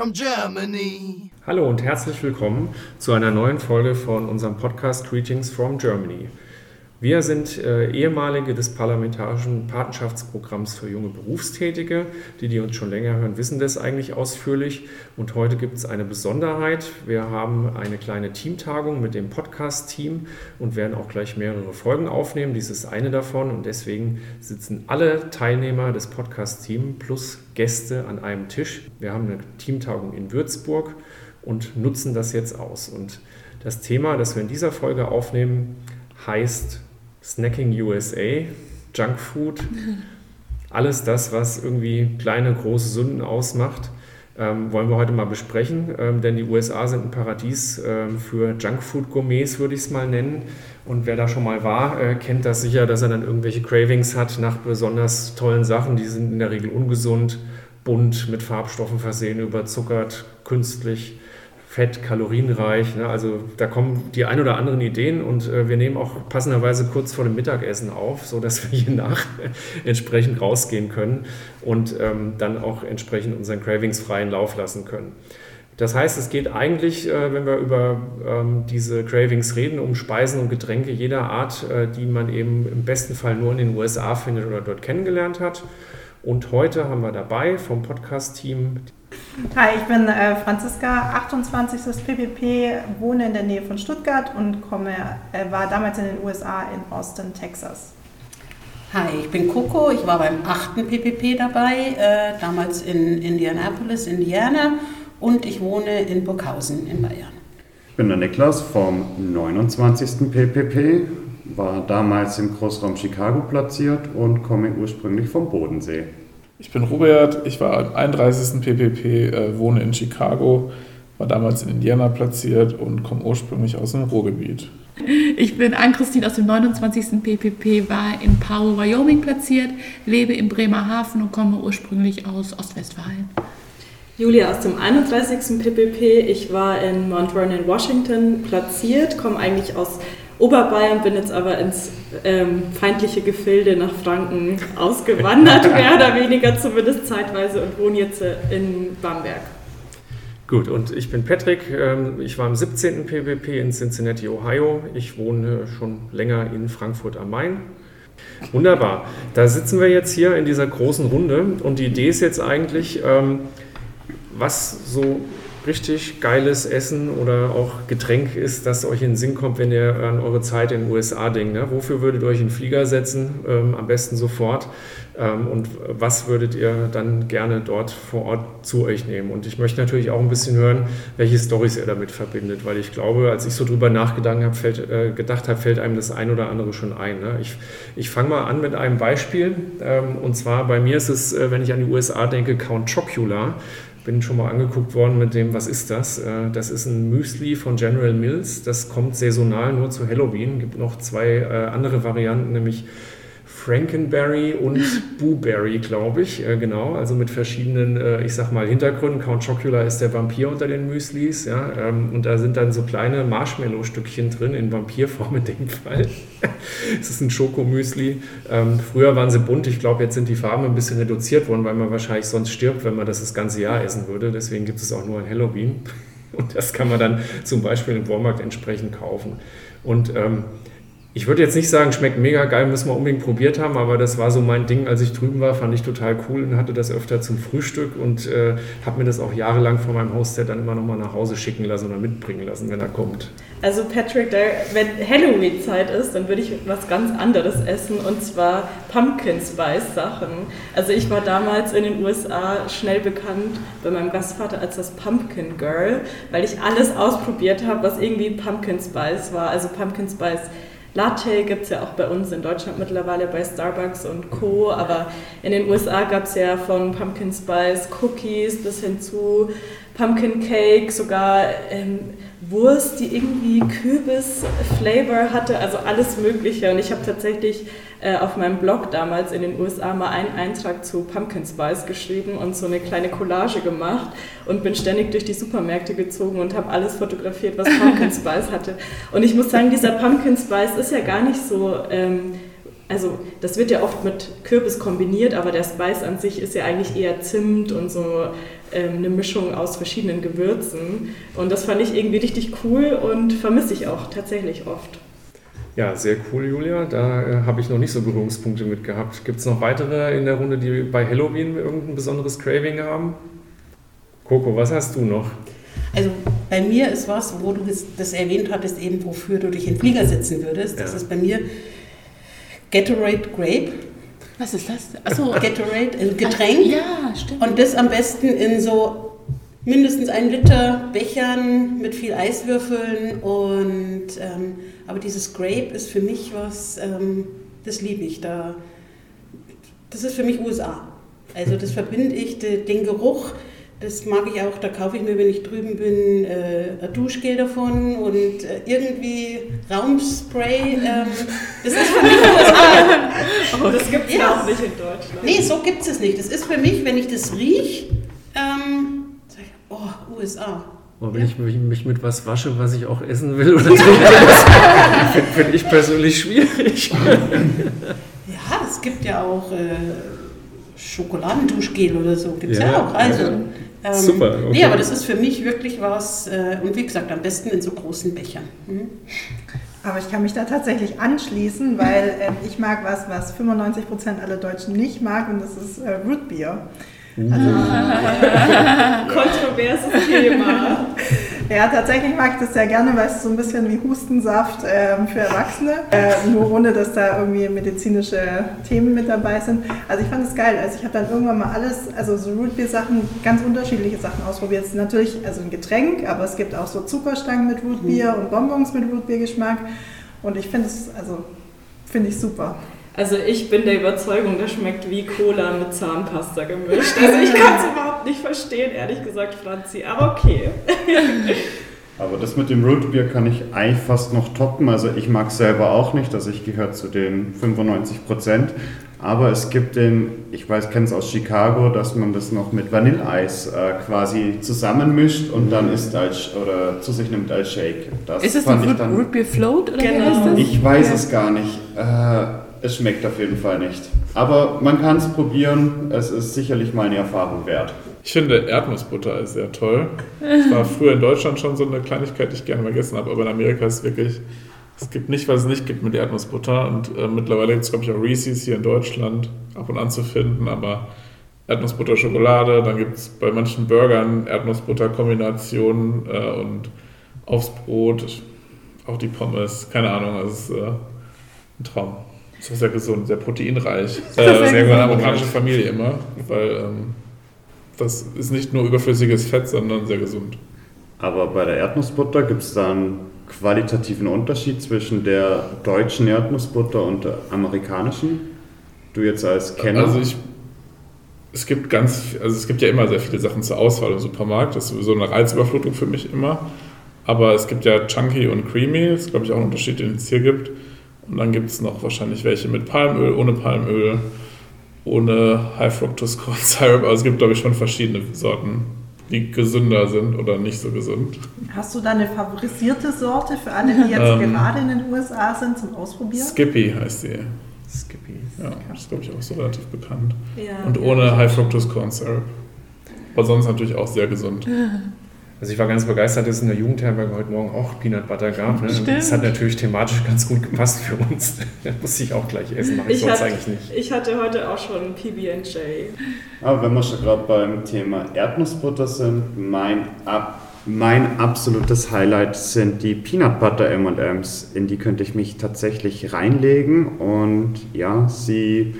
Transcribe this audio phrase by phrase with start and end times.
[0.00, 1.30] from Germany.
[1.46, 6.30] Hallo und herzlich willkommen zu einer neuen Folge von unserem Podcast Greetings from Germany.
[7.02, 12.04] Wir sind äh, ehemalige des parlamentarischen Patenschaftsprogramms für junge Berufstätige.
[12.42, 14.86] Die, die uns schon länger hören, wissen das eigentlich ausführlich.
[15.16, 16.92] Und heute gibt es eine Besonderheit.
[17.06, 20.26] Wir haben eine kleine Teamtagung mit dem Podcast-Team
[20.58, 22.52] und werden auch gleich mehrere Folgen aufnehmen.
[22.52, 28.48] Dies ist eine davon und deswegen sitzen alle Teilnehmer des Podcast-Teams plus Gäste an einem
[28.48, 28.90] Tisch.
[28.98, 30.94] Wir haben eine Teamtagung in Würzburg
[31.40, 32.90] und nutzen das jetzt aus.
[32.90, 33.22] Und
[33.64, 35.76] das Thema, das wir in dieser Folge aufnehmen,
[36.26, 36.82] heißt
[37.22, 38.46] Snacking USA,
[38.94, 39.62] Junkfood,
[40.70, 43.90] alles das, was irgendwie kleine, große Sünden ausmacht,
[44.38, 45.94] ähm, wollen wir heute mal besprechen.
[45.98, 50.42] Ähm, denn die USA sind ein Paradies ähm, für Junkfood-Gourmets, würde ich es mal nennen.
[50.86, 54.16] Und wer da schon mal war, äh, kennt das sicher, dass er dann irgendwelche Cravings
[54.16, 55.96] hat nach besonders tollen Sachen.
[55.96, 57.38] Die sind in der Regel ungesund,
[57.84, 61.19] bunt, mit Farbstoffen versehen, überzuckert, künstlich.
[61.70, 62.96] Fett, kalorienreich.
[62.96, 63.06] Ne?
[63.06, 67.12] Also da kommen die ein oder anderen Ideen und äh, wir nehmen auch passenderweise kurz
[67.14, 69.24] vor dem Mittagessen auf, sodass wir hier nach
[69.84, 71.26] entsprechend rausgehen können
[71.60, 75.12] und ähm, dann auch entsprechend unseren Cravings freien Lauf lassen können.
[75.76, 80.40] Das heißt, es geht eigentlich, äh, wenn wir über ähm, diese Cravings reden, um Speisen
[80.40, 84.16] und Getränke jeder Art, äh, die man eben im besten Fall nur in den USA
[84.16, 85.62] findet oder dort kennengelernt hat.
[86.22, 88.80] Und heute haben wir dabei vom Podcast-Team
[89.56, 92.04] Hi, ich bin äh, Franziska, 28.
[92.04, 94.90] PPP, wohne in der Nähe von Stuttgart und komme,
[95.32, 97.92] äh, war damals in den USA in Austin, Texas.
[98.92, 100.86] Hi, ich bin Coco, ich war beim 8.
[100.86, 104.74] PPP dabei, äh, damals in Indianapolis, Indiana
[105.20, 107.32] und ich wohne in Burghausen in Bayern.
[107.88, 110.30] Ich bin der Niklas vom 29.
[110.30, 111.08] PPP,
[111.56, 116.04] war damals im Großraum Chicago platziert und komme ursprünglich vom Bodensee.
[116.58, 118.60] Ich bin Robert, ich war am 31.
[118.60, 120.70] PPP, äh, wohne in Chicago,
[121.18, 124.68] war damals in Indiana platziert und komme ursprünglich aus dem Ruhrgebiet.
[125.36, 127.22] Ich bin Ann-Christine aus dem 29.
[127.22, 129.70] PPP, war in Powell, Wyoming platziert,
[130.04, 133.30] lebe in Bremerhaven und komme ursprünglich aus Ostwestfalen.
[134.18, 135.58] Julia aus dem 31.
[135.58, 139.98] PPP, ich war in Mount Vernon, Washington platziert, komme eigentlich aus
[140.40, 141.90] Oberbayern, bin jetzt aber ins
[142.24, 148.34] ähm, feindliche Gefilde nach Franken ausgewandert, mehr oder weniger zumindest zeitweise und wohne jetzt äh,
[148.50, 149.42] in Bamberg.
[150.46, 151.70] Gut, und ich bin Patrick.
[151.70, 153.06] Ähm, ich war im 17.
[153.06, 154.82] PWP in Cincinnati, Ohio.
[154.94, 157.58] Ich wohne schon länger in Frankfurt am Main.
[158.52, 159.04] Wunderbar.
[159.34, 163.00] Da sitzen wir jetzt hier in dieser großen Runde und die Idee ist jetzt eigentlich,
[163.04, 163.40] ähm,
[164.36, 165.20] was so
[165.66, 169.94] richtig geiles Essen oder auch Getränk ist, das euch in den Sinn kommt, wenn ihr
[169.94, 171.54] an eure Zeit in den USA denkt?
[171.54, 171.66] Ne?
[171.70, 173.40] Wofür würdet ihr euch in den Flieger setzen?
[173.46, 174.68] Ähm, am besten sofort.
[175.18, 179.30] Ähm, und was würdet ihr dann gerne dort vor Ort zu euch nehmen?
[179.30, 180.84] Und ich möchte natürlich auch ein bisschen hören,
[181.16, 184.90] welche Stories ihr damit verbindet, weil ich glaube, als ich so drüber nachgedacht habe, fällt,
[184.90, 187.20] äh, gedacht fällt einem das ein oder andere schon ein.
[187.20, 187.38] Ne?
[187.40, 187.56] Ich,
[187.96, 189.56] ich fange mal an mit einem Beispiel.
[189.80, 192.90] Ähm, und zwar bei mir ist es, äh, wenn ich an die USA denke, Count
[192.92, 193.54] Chocula
[194.10, 196.18] bin schon mal angeguckt worden mit dem, was ist das?
[196.18, 198.64] Äh, das ist ein Müsli von General Mills.
[198.64, 200.58] Das kommt saisonal nur zu Halloween.
[200.58, 202.86] Gibt noch zwei äh, andere Varianten, nämlich
[203.60, 204.80] Frankenberry und
[205.18, 209.20] Booberry, glaube ich, äh, genau, also mit verschiedenen, äh, ich sag mal, Hintergründen.
[209.20, 212.82] Count Chocula ist der Vampir unter den Müslis, ja, ähm, und da sind dann so
[212.82, 216.08] kleine Marshmallow-Stückchen drin, in Vampirform in dem Fall.
[217.00, 218.22] es ist ein Schokomüsli.
[218.50, 221.62] Ähm, früher waren sie bunt, ich glaube, jetzt sind die Farben ein bisschen reduziert worden,
[221.64, 224.32] weil man wahrscheinlich sonst stirbt, wenn man das das ganze Jahr essen würde.
[224.32, 225.82] Deswegen gibt es auch nur an Halloween.
[226.32, 229.32] Und das kann man dann zum Beispiel im Walmart entsprechend kaufen.
[229.82, 230.44] Und ähm,
[231.12, 234.16] ich würde jetzt nicht sagen, schmeckt mega geil, müssen wir unbedingt probiert haben, aber das
[234.16, 236.92] war so mein Ding, als ich drüben war, fand ich total cool und hatte das
[236.92, 238.54] öfter zum Frühstück und äh,
[238.86, 241.86] habe mir das auch jahrelang von meinem Hostset dann immer nochmal nach Hause schicken lassen
[241.86, 243.28] oder mitbringen lassen, wenn er kommt.
[243.60, 244.32] Also Patrick,
[244.72, 250.28] wenn Halloween-Zeit ist, dann würde ich was ganz anderes essen und zwar Pumpkin Spice Sachen.
[250.76, 255.58] Also ich war damals in den USA schnell bekannt bei meinem Gastvater als das Pumpkin
[255.58, 259.50] Girl, weil ich alles ausprobiert habe, was irgendwie Pumpkin Spice war.
[259.50, 260.48] Also Pumpkin Spice
[260.94, 264.72] Latte gibt es ja auch bei uns in Deutschland mittlerweile bei Starbucks und Co.
[264.72, 265.06] Aber
[265.42, 269.50] in den USA gab es ja von Pumpkin Spice Cookies bis hin zu
[269.94, 272.00] Pumpkin Cake, sogar ähm,
[272.48, 276.70] Wurst, die irgendwie Kürbis-Flavor hatte, also alles Mögliche.
[276.70, 277.66] Und ich habe tatsächlich
[278.00, 282.38] äh, auf meinem Blog damals in den USA mal einen Eintrag zu Pumpkin Spice geschrieben
[282.38, 284.10] und so eine kleine Collage gemacht
[284.46, 288.76] und bin ständig durch die Supermärkte gezogen und habe alles fotografiert, was Pumpkin Spice hatte.
[289.12, 291.76] Und ich muss sagen, dieser Pumpkin Spice ist ja gar nicht so.
[291.90, 292.34] Ähm,
[292.88, 296.64] also das wird ja oft mit Kürbis kombiniert, aber der Spice an sich ist ja
[296.64, 298.28] eigentlich eher Zimt und so
[298.72, 301.14] ähm, eine Mischung aus verschiedenen Gewürzen.
[301.36, 304.98] Und das fand ich irgendwie richtig cool und vermisse ich auch tatsächlich oft.
[305.76, 306.84] Ja, sehr cool, Julia.
[306.84, 309.24] Da äh, habe ich noch nicht so Berührungspunkte mit gehabt.
[309.24, 313.14] Gibt es noch weitere in der Runde, die bei Halloween irgendein besonderes Craving haben?
[314.24, 315.30] Coco, was hast du noch?
[315.94, 316.10] Also
[316.48, 317.60] bei mir ist was, wo du
[317.96, 320.78] das erwähnt hattest, eben wofür du dich in den Flieger setzen würdest.
[320.78, 320.96] Das Ja.
[320.96, 321.40] ist bei mir
[322.70, 323.72] Gatorade Grape.
[324.38, 324.88] Was ist das?
[325.04, 325.30] Achso.
[325.32, 326.66] Gatorade, also Getränk.
[326.66, 327.42] Ja, stimmt.
[327.46, 329.12] Und das am besten in so
[329.64, 333.20] mindestens ein Liter Bechern mit viel Eiswürfeln.
[333.22, 334.54] Und ähm,
[334.90, 337.26] aber dieses Grape ist für mich was, ähm,
[337.64, 338.20] das liebe ich.
[338.20, 338.56] Da,
[339.88, 340.88] das ist für mich USA.
[341.34, 343.30] Also das verbinde ich, de, den Geruch.
[343.78, 347.36] Das mag ich auch, da kaufe ich mir, wenn ich drüben bin, äh, ein Duschgel
[347.36, 348.14] davon und
[348.44, 349.38] äh, irgendwie
[349.70, 350.74] Raumspray.
[350.74, 351.06] Ähm,
[351.64, 353.10] das ist für mich USA.
[353.54, 354.40] Aber das gibt es Ja.
[354.42, 355.22] auch nicht in Deutschland.
[355.22, 356.18] Nee, so gibt es nicht.
[356.18, 357.86] Das ist für mich, wenn ich das rieche,
[358.34, 360.64] ähm, sag ich, oh, USA.
[361.00, 363.80] Und wenn ich mich, mich mit was wasche, was ich auch essen will oder das
[365.12, 366.90] finde find ich persönlich schwierig.
[366.90, 369.76] Ja, es gibt ja auch äh,
[370.76, 372.32] Schokoladenduschgel oder so.
[372.32, 372.94] Gibt es ja, Ja, auch.
[372.94, 373.30] Also, ja.
[373.82, 374.48] ähm, Super, okay.
[374.52, 377.62] Nee, aber das ist für mich wirklich was, äh, und wie gesagt, am besten in
[377.62, 378.44] so großen Bechern.
[378.66, 378.90] Mhm.
[379.82, 384.36] Aber ich kann mich da tatsächlich anschließen, weil ähm, ich mag was, was 95% aller
[384.36, 386.68] Deutschen nicht mag und das ist äh, Rootbeer.
[387.16, 387.30] Also,
[389.08, 390.86] Kontroverses Thema.
[391.48, 395.08] ja, tatsächlich mag ich das sehr gerne, weil es so ein bisschen wie Hustensaft ähm,
[395.08, 399.64] für Erwachsene, äh, nur ohne, dass da irgendwie medizinische Themen mit dabei sind.
[399.88, 400.56] Also ich fand es geil.
[400.62, 404.62] Also ich habe dann irgendwann mal alles, also so Rootbeer-Sachen, ganz unterschiedliche Sachen ausprobiert.
[404.62, 408.30] Es ist natürlich also ein Getränk, aber es gibt auch so Zuckerstangen mit Rootbeer und
[408.30, 409.58] Bonbons mit Rootbeer-Geschmack.
[410.22, 411.24] Und ich finde es, also
[411.86, 412.54] finde ich super.
[412.94, 416.94] Also ich bin der Überzeugung, das schmeckt wie Cola mit Zahnpasta gemischt.
[417.00, 419.84] Also ich kann es überhaupt nicht verstehen, ehrlich gesagt, Franzi.
[419.84, 420.50] Aber okay.
[421.98, 424.68] Aber das mit dem Rootbeer kann ich eigentlich fast noch toppen.
[424.70, 428.50] Also ich mag selber auch nicht, also ich gehöre zu den 95 Prozent.
[429.02, 432.70] Aber es gibt den, ich weiß, kenne es aus Chicago, dass man das noch mit
[432.72, 437.88] Vanilleeis äh, quasi zusammenmischt und dann isst als oder zu sich nimmt als Shake.
[438.06, 438.94] Das ist das fand ein ich Root, dann.
[438.96, 440.04] Root Beer Float oder wie Genau.
[440.06, 440.38] heißt das?
[440.38, 440.94] Ich weiß Ja.
[440.94, 441.58] es gar nicht.
[441.76, 443.82] Äh, es schmeckt auf jeden Fall nicht.
[444.14, 445.90] Aber man kann es probieren.
[445.90, 447.72] Es ist sicherlich mal eine Erfahrung wert.
[448.02, 449.88] Ich finde Erdnussbutter ist sehr toll.
[450.20, 453.22] Das war früher in Deutschland schon so eine Kleinigkeit, die ich gerne vergessen habe, aber
[453.22, 454.20] in Amerika ist es wirklich,
[454.80, 457.84] es gibt nicht, was es nicht gibt mit Erdnussbutter und äh, mittlerweile gibt es, glaube
[457.84, 460.88] ich, auch Reese's hier in Deutschland ab und an zu finden, aber
[461.46, 466.70] Erdnussbutter, Schokolade, dann gibt es bei manchen Burgern Erdnussbutter-Kombinationen äh, und
[467.26, 468.22] aufs Brot,
[468.86, 471.96] auch die Pommes, keine Ahnung, es ist äh, ein Traum.
[472.40, 474.00] Ist auch sehr gesund, sehr proteinreich.
[474.16, 474.80] Äh, sehr sehr eine gesund.
[474.80, 476.94] amerikanische Familie immer, weil ähm,
[477.76, 480.38] das ist nicht nur überflüssiges Fett, sondern sehr gesund.
[480.98, 487.04] Aber bei der Erdnussbutter gibt es da einen qualitativen Unterschied zwischen der deutschen Erdnussbutter und
[487.04, 488.20] der amerikanischen?
[488.92, 489.84] Du jetzt als Kenner?
[489.84, 490.16] Also ich,
[491.32, 494.56] es gibt ganz, also es gibt ja immer sehr viele Sachen zur Auswahl im Supermarkt.
[494.56, 496.50] Das ist sowieso eine Reizüberflutung für mich immer.
[497.06, 498.90] Aber es gibt ja Chunky und Creamy.
[498.90, 500.50] Das ist, glaube ich, auch ein Unterschied, den es hier gibt.
[501.10, 503.98] Und dann gibt es noch wahrscheinlich welche mit Palmöl, ohne Palmöl,
[504.84, 506.82] ohne High Fructose Corn Syrup.
[506.84, 508.62] Also es gibt, glaube ich, schon verschiedene Sorten,
[509.10, 511.18] die gesünder sind oder nicht so gesund.
[511.54, 514.32] Hast du da eine favorisierte Sorte für alle, die jetzt Ähm.
[514.32, 516.26] gerade in den USA sind zum Ausprobieren?
[516.26, 517.18] Skippy heißt sie.
[517.68, 518.14] Skippy.
[518.42, 520.14] Ja, das ist, glaube ich, auch so relativ bekannt.
[520.36, 520.64] Ja.
[520.66, 522.22] Und ohne High Fructose Corn Syrup.
[523.14, 524.46] Aber sonst natürlich auch sehr gesund.
[525.40, 528.30] Also ich war ganz begeistert, dass es in der Jugendherberge heute Morgen auch Peanut Butter
[528.30, 528.60] gab.
[528.60, 528.68] Ne?
[528.84, 531.38] Das hat natürlich thematisch ganz gut gepasst für uns.
[531.64, 533.72] Das muss ich auch gleich essen, mache ich, Ich, sonst hatte, eigentlich nicht.
[533.74, 535.56] ich hatte heute auch schon PB&J.
[536.42, 542.82] Aber wenn wir schon gerade beim Thema Erdnussbutter sind, mein, ab, mein absolutes Highlight sind
[542.82, 544.52] die Peanut Butter M&M's.
[544.54, 548.74] In die könnte ich mich tatsächlich reinlegen und ja, sie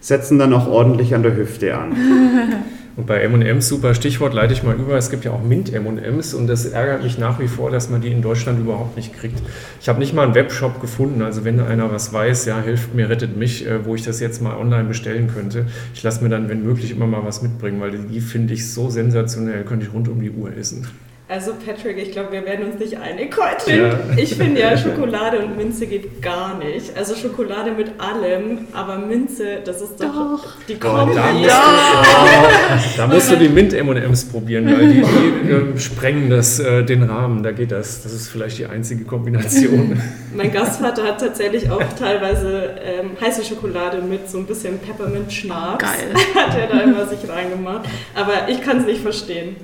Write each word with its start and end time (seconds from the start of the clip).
setzen 0.00 0.38
dann 0.38 0.52
auch 0.52 0.68
ordentlich 0.68 1.14
an 1.14 1.22
der 1.22 1.36
Hüfte 1.36 1.76
an. 1.76 1.96
Und 2.96 3.06
bei 3.06 3.20
M&M's, 3.22 3.68
super 3.68 3.92
Stichwort, 3.94 4.34
leite 4.34 4.52
ich 4.52 4.62
mal 4.62 4.76
über. 4.76 4.96
Es 4.96 5.10
gibt 5.10 5.24
ja 5.24 5.32
auch 5.32 5.42
Mint-M&M's 5.42 6.32
und 6.32 6.46
das 6.46 6.64
ärgert 6.64 7.02
mich 7.02 7.18
nach 7.18 7.40
wie 7.40 7.48
vor, 7.48 7.72
dass 7.72 7.90
man 7.90 8.00
die 8.00 8.12
in 8.12 8.22
Deutschland 8.22 8.60
überhaupt 8.60 8.96
nicht 8.96 9.12
kriegt. 9.12 9.42
Ich 9.80 9.88
habe 9.88 9.98
nicht 9.98 10.14
mal 10.14 10.22
einen 10.22 10.36
Webshop 10.36 10.80
gefunden, 10.80 11.22
also 11.22 11.44
wenn 11.44 11.58
einer 11.58 11.90
was 11.90 12.12
weiß, 12.12 12.44
ja, 12.46 12.60
hilft 12.60 12.94
mir, 12.94 13.08
rettet 13.08 13.36
mich, 13.36 13.66
äh, 13.66 13.84
wo 13.84 13.96
ich 13.96 14.02
das 14.02 14.20
jetzt 14.20 14.40
mal 14.40 14.56
online 14.56 14.84
bestellen 14.84 15.28
könnte. 15.34 15.66
Ich 15.92 16.04
lasse 16.04 16.22
mir 16.22 16.30
dann, 16.30 16.48
wenn 16.48 16.62
möglich, 16.62 16.92
immer 16.92 17.08
mal 17.08 17.24
was 17.24 17.42
mitbringen, 17.42 17.80
weil 17.80 17.90
die 17.98 18.20
finde 18.20 18.54
ich 18.54 18.70
so 18.70 18.90
sensationell, 18.90 19.64
könnte 19.64 19.86
ich 19.86 19.92
rund 19.92 20.08
um 20.08 20.20
die 20.20 20.30
Uhr 20.30 20.56
essen. 20.56 20.86
Also 21.34 21.52
Patrick, 21.66 21.98
ich 21.98 22.12
glaube, 22.12 22.30
wir 22.30 22.46
werden 22.46 22.70
uns 22.70 22.78
nicht 22.78 22.96
einig 22.96 23.36
heute. 23.36 23.76
Ja. 23.76 23.98
Ich 24.16 24.36
finde 24.36 24.60
ja, 24.60 24.76
Schokolade 24.76 25.40
und 25.40 25.56
Minze 25.56 25.88
geht 25.88 26.22
gar 26.22 26.56
nicht. 26.58 26.96
Also 26.96 27.16
Schokolade 27.16 27.72
mit 27.72 27.90
allem, 27.98 28.68
aber 28.72 28.98
Minze, 28.98 29.58
das 29.64 29.80
ist 29.80 30.00
doch, 30.00 30.14
Doch. 30.14 30.52
die 30.68 30.76
Oh, 30.76 30.78
Kombi. 30.78 31.14
da, 31.16 31.32
musst 31.32 32.94
du, 32.94 32.96
da 32.98 33.06
musst 33.08 33.32
du 33.32 33.36
die 33.36 33.48
Mint-M&M's 33.48 34.26
probieren, 34.26 34.66
weil 34.66 34.92
die, 34.92 35.02
die 35.02 35.50
ähm, 35.50 35.76
sprengen 35.76 36.30
das, 36.30 36.60
äh, 36.60 36.84
den 36.84 37.02
Rahmen. 37.02 37.42
Da 37.42 37.50
geht 37.50 37.72
das. 37.72 38.04
Das 38.04 38.12
ist 38.12 38.28
vielleicht 38.28 38.58
die 38.58 38.66
einzige 38.66 39.02
Kombination. 39.02 40.00
Mein 40.36 40.52
Gastvater 40.52 41.02
hat 41.02 41.20
tatsächlich 41.20 41.68
auch 41.68 41.82
teilweise 41.98 42.76
ähm, 42.80 43.10
heiße 43.20 43.42
Schokolade 43.44 44.00
mit 44.02 44.30
so 44.30 44.38
ein 44.38 44.46
bisschen 44.46 44.78
Peppermint-Schnaps. 44.78 45.82
Geil. 45.82 46.14
Hat 46.36 46.56
er 46.56 46.68
da 46.68 46.80
immer 46.82 47.06
sich 47.06 47.28
reingemacht. 47.28 47.88
Aber 48.14 48.48
ich 48.48 48.60
kann 48.62 48.78
es 48.78 48.86
nicht 48.86 49.00
verstehen. 49.00 49.56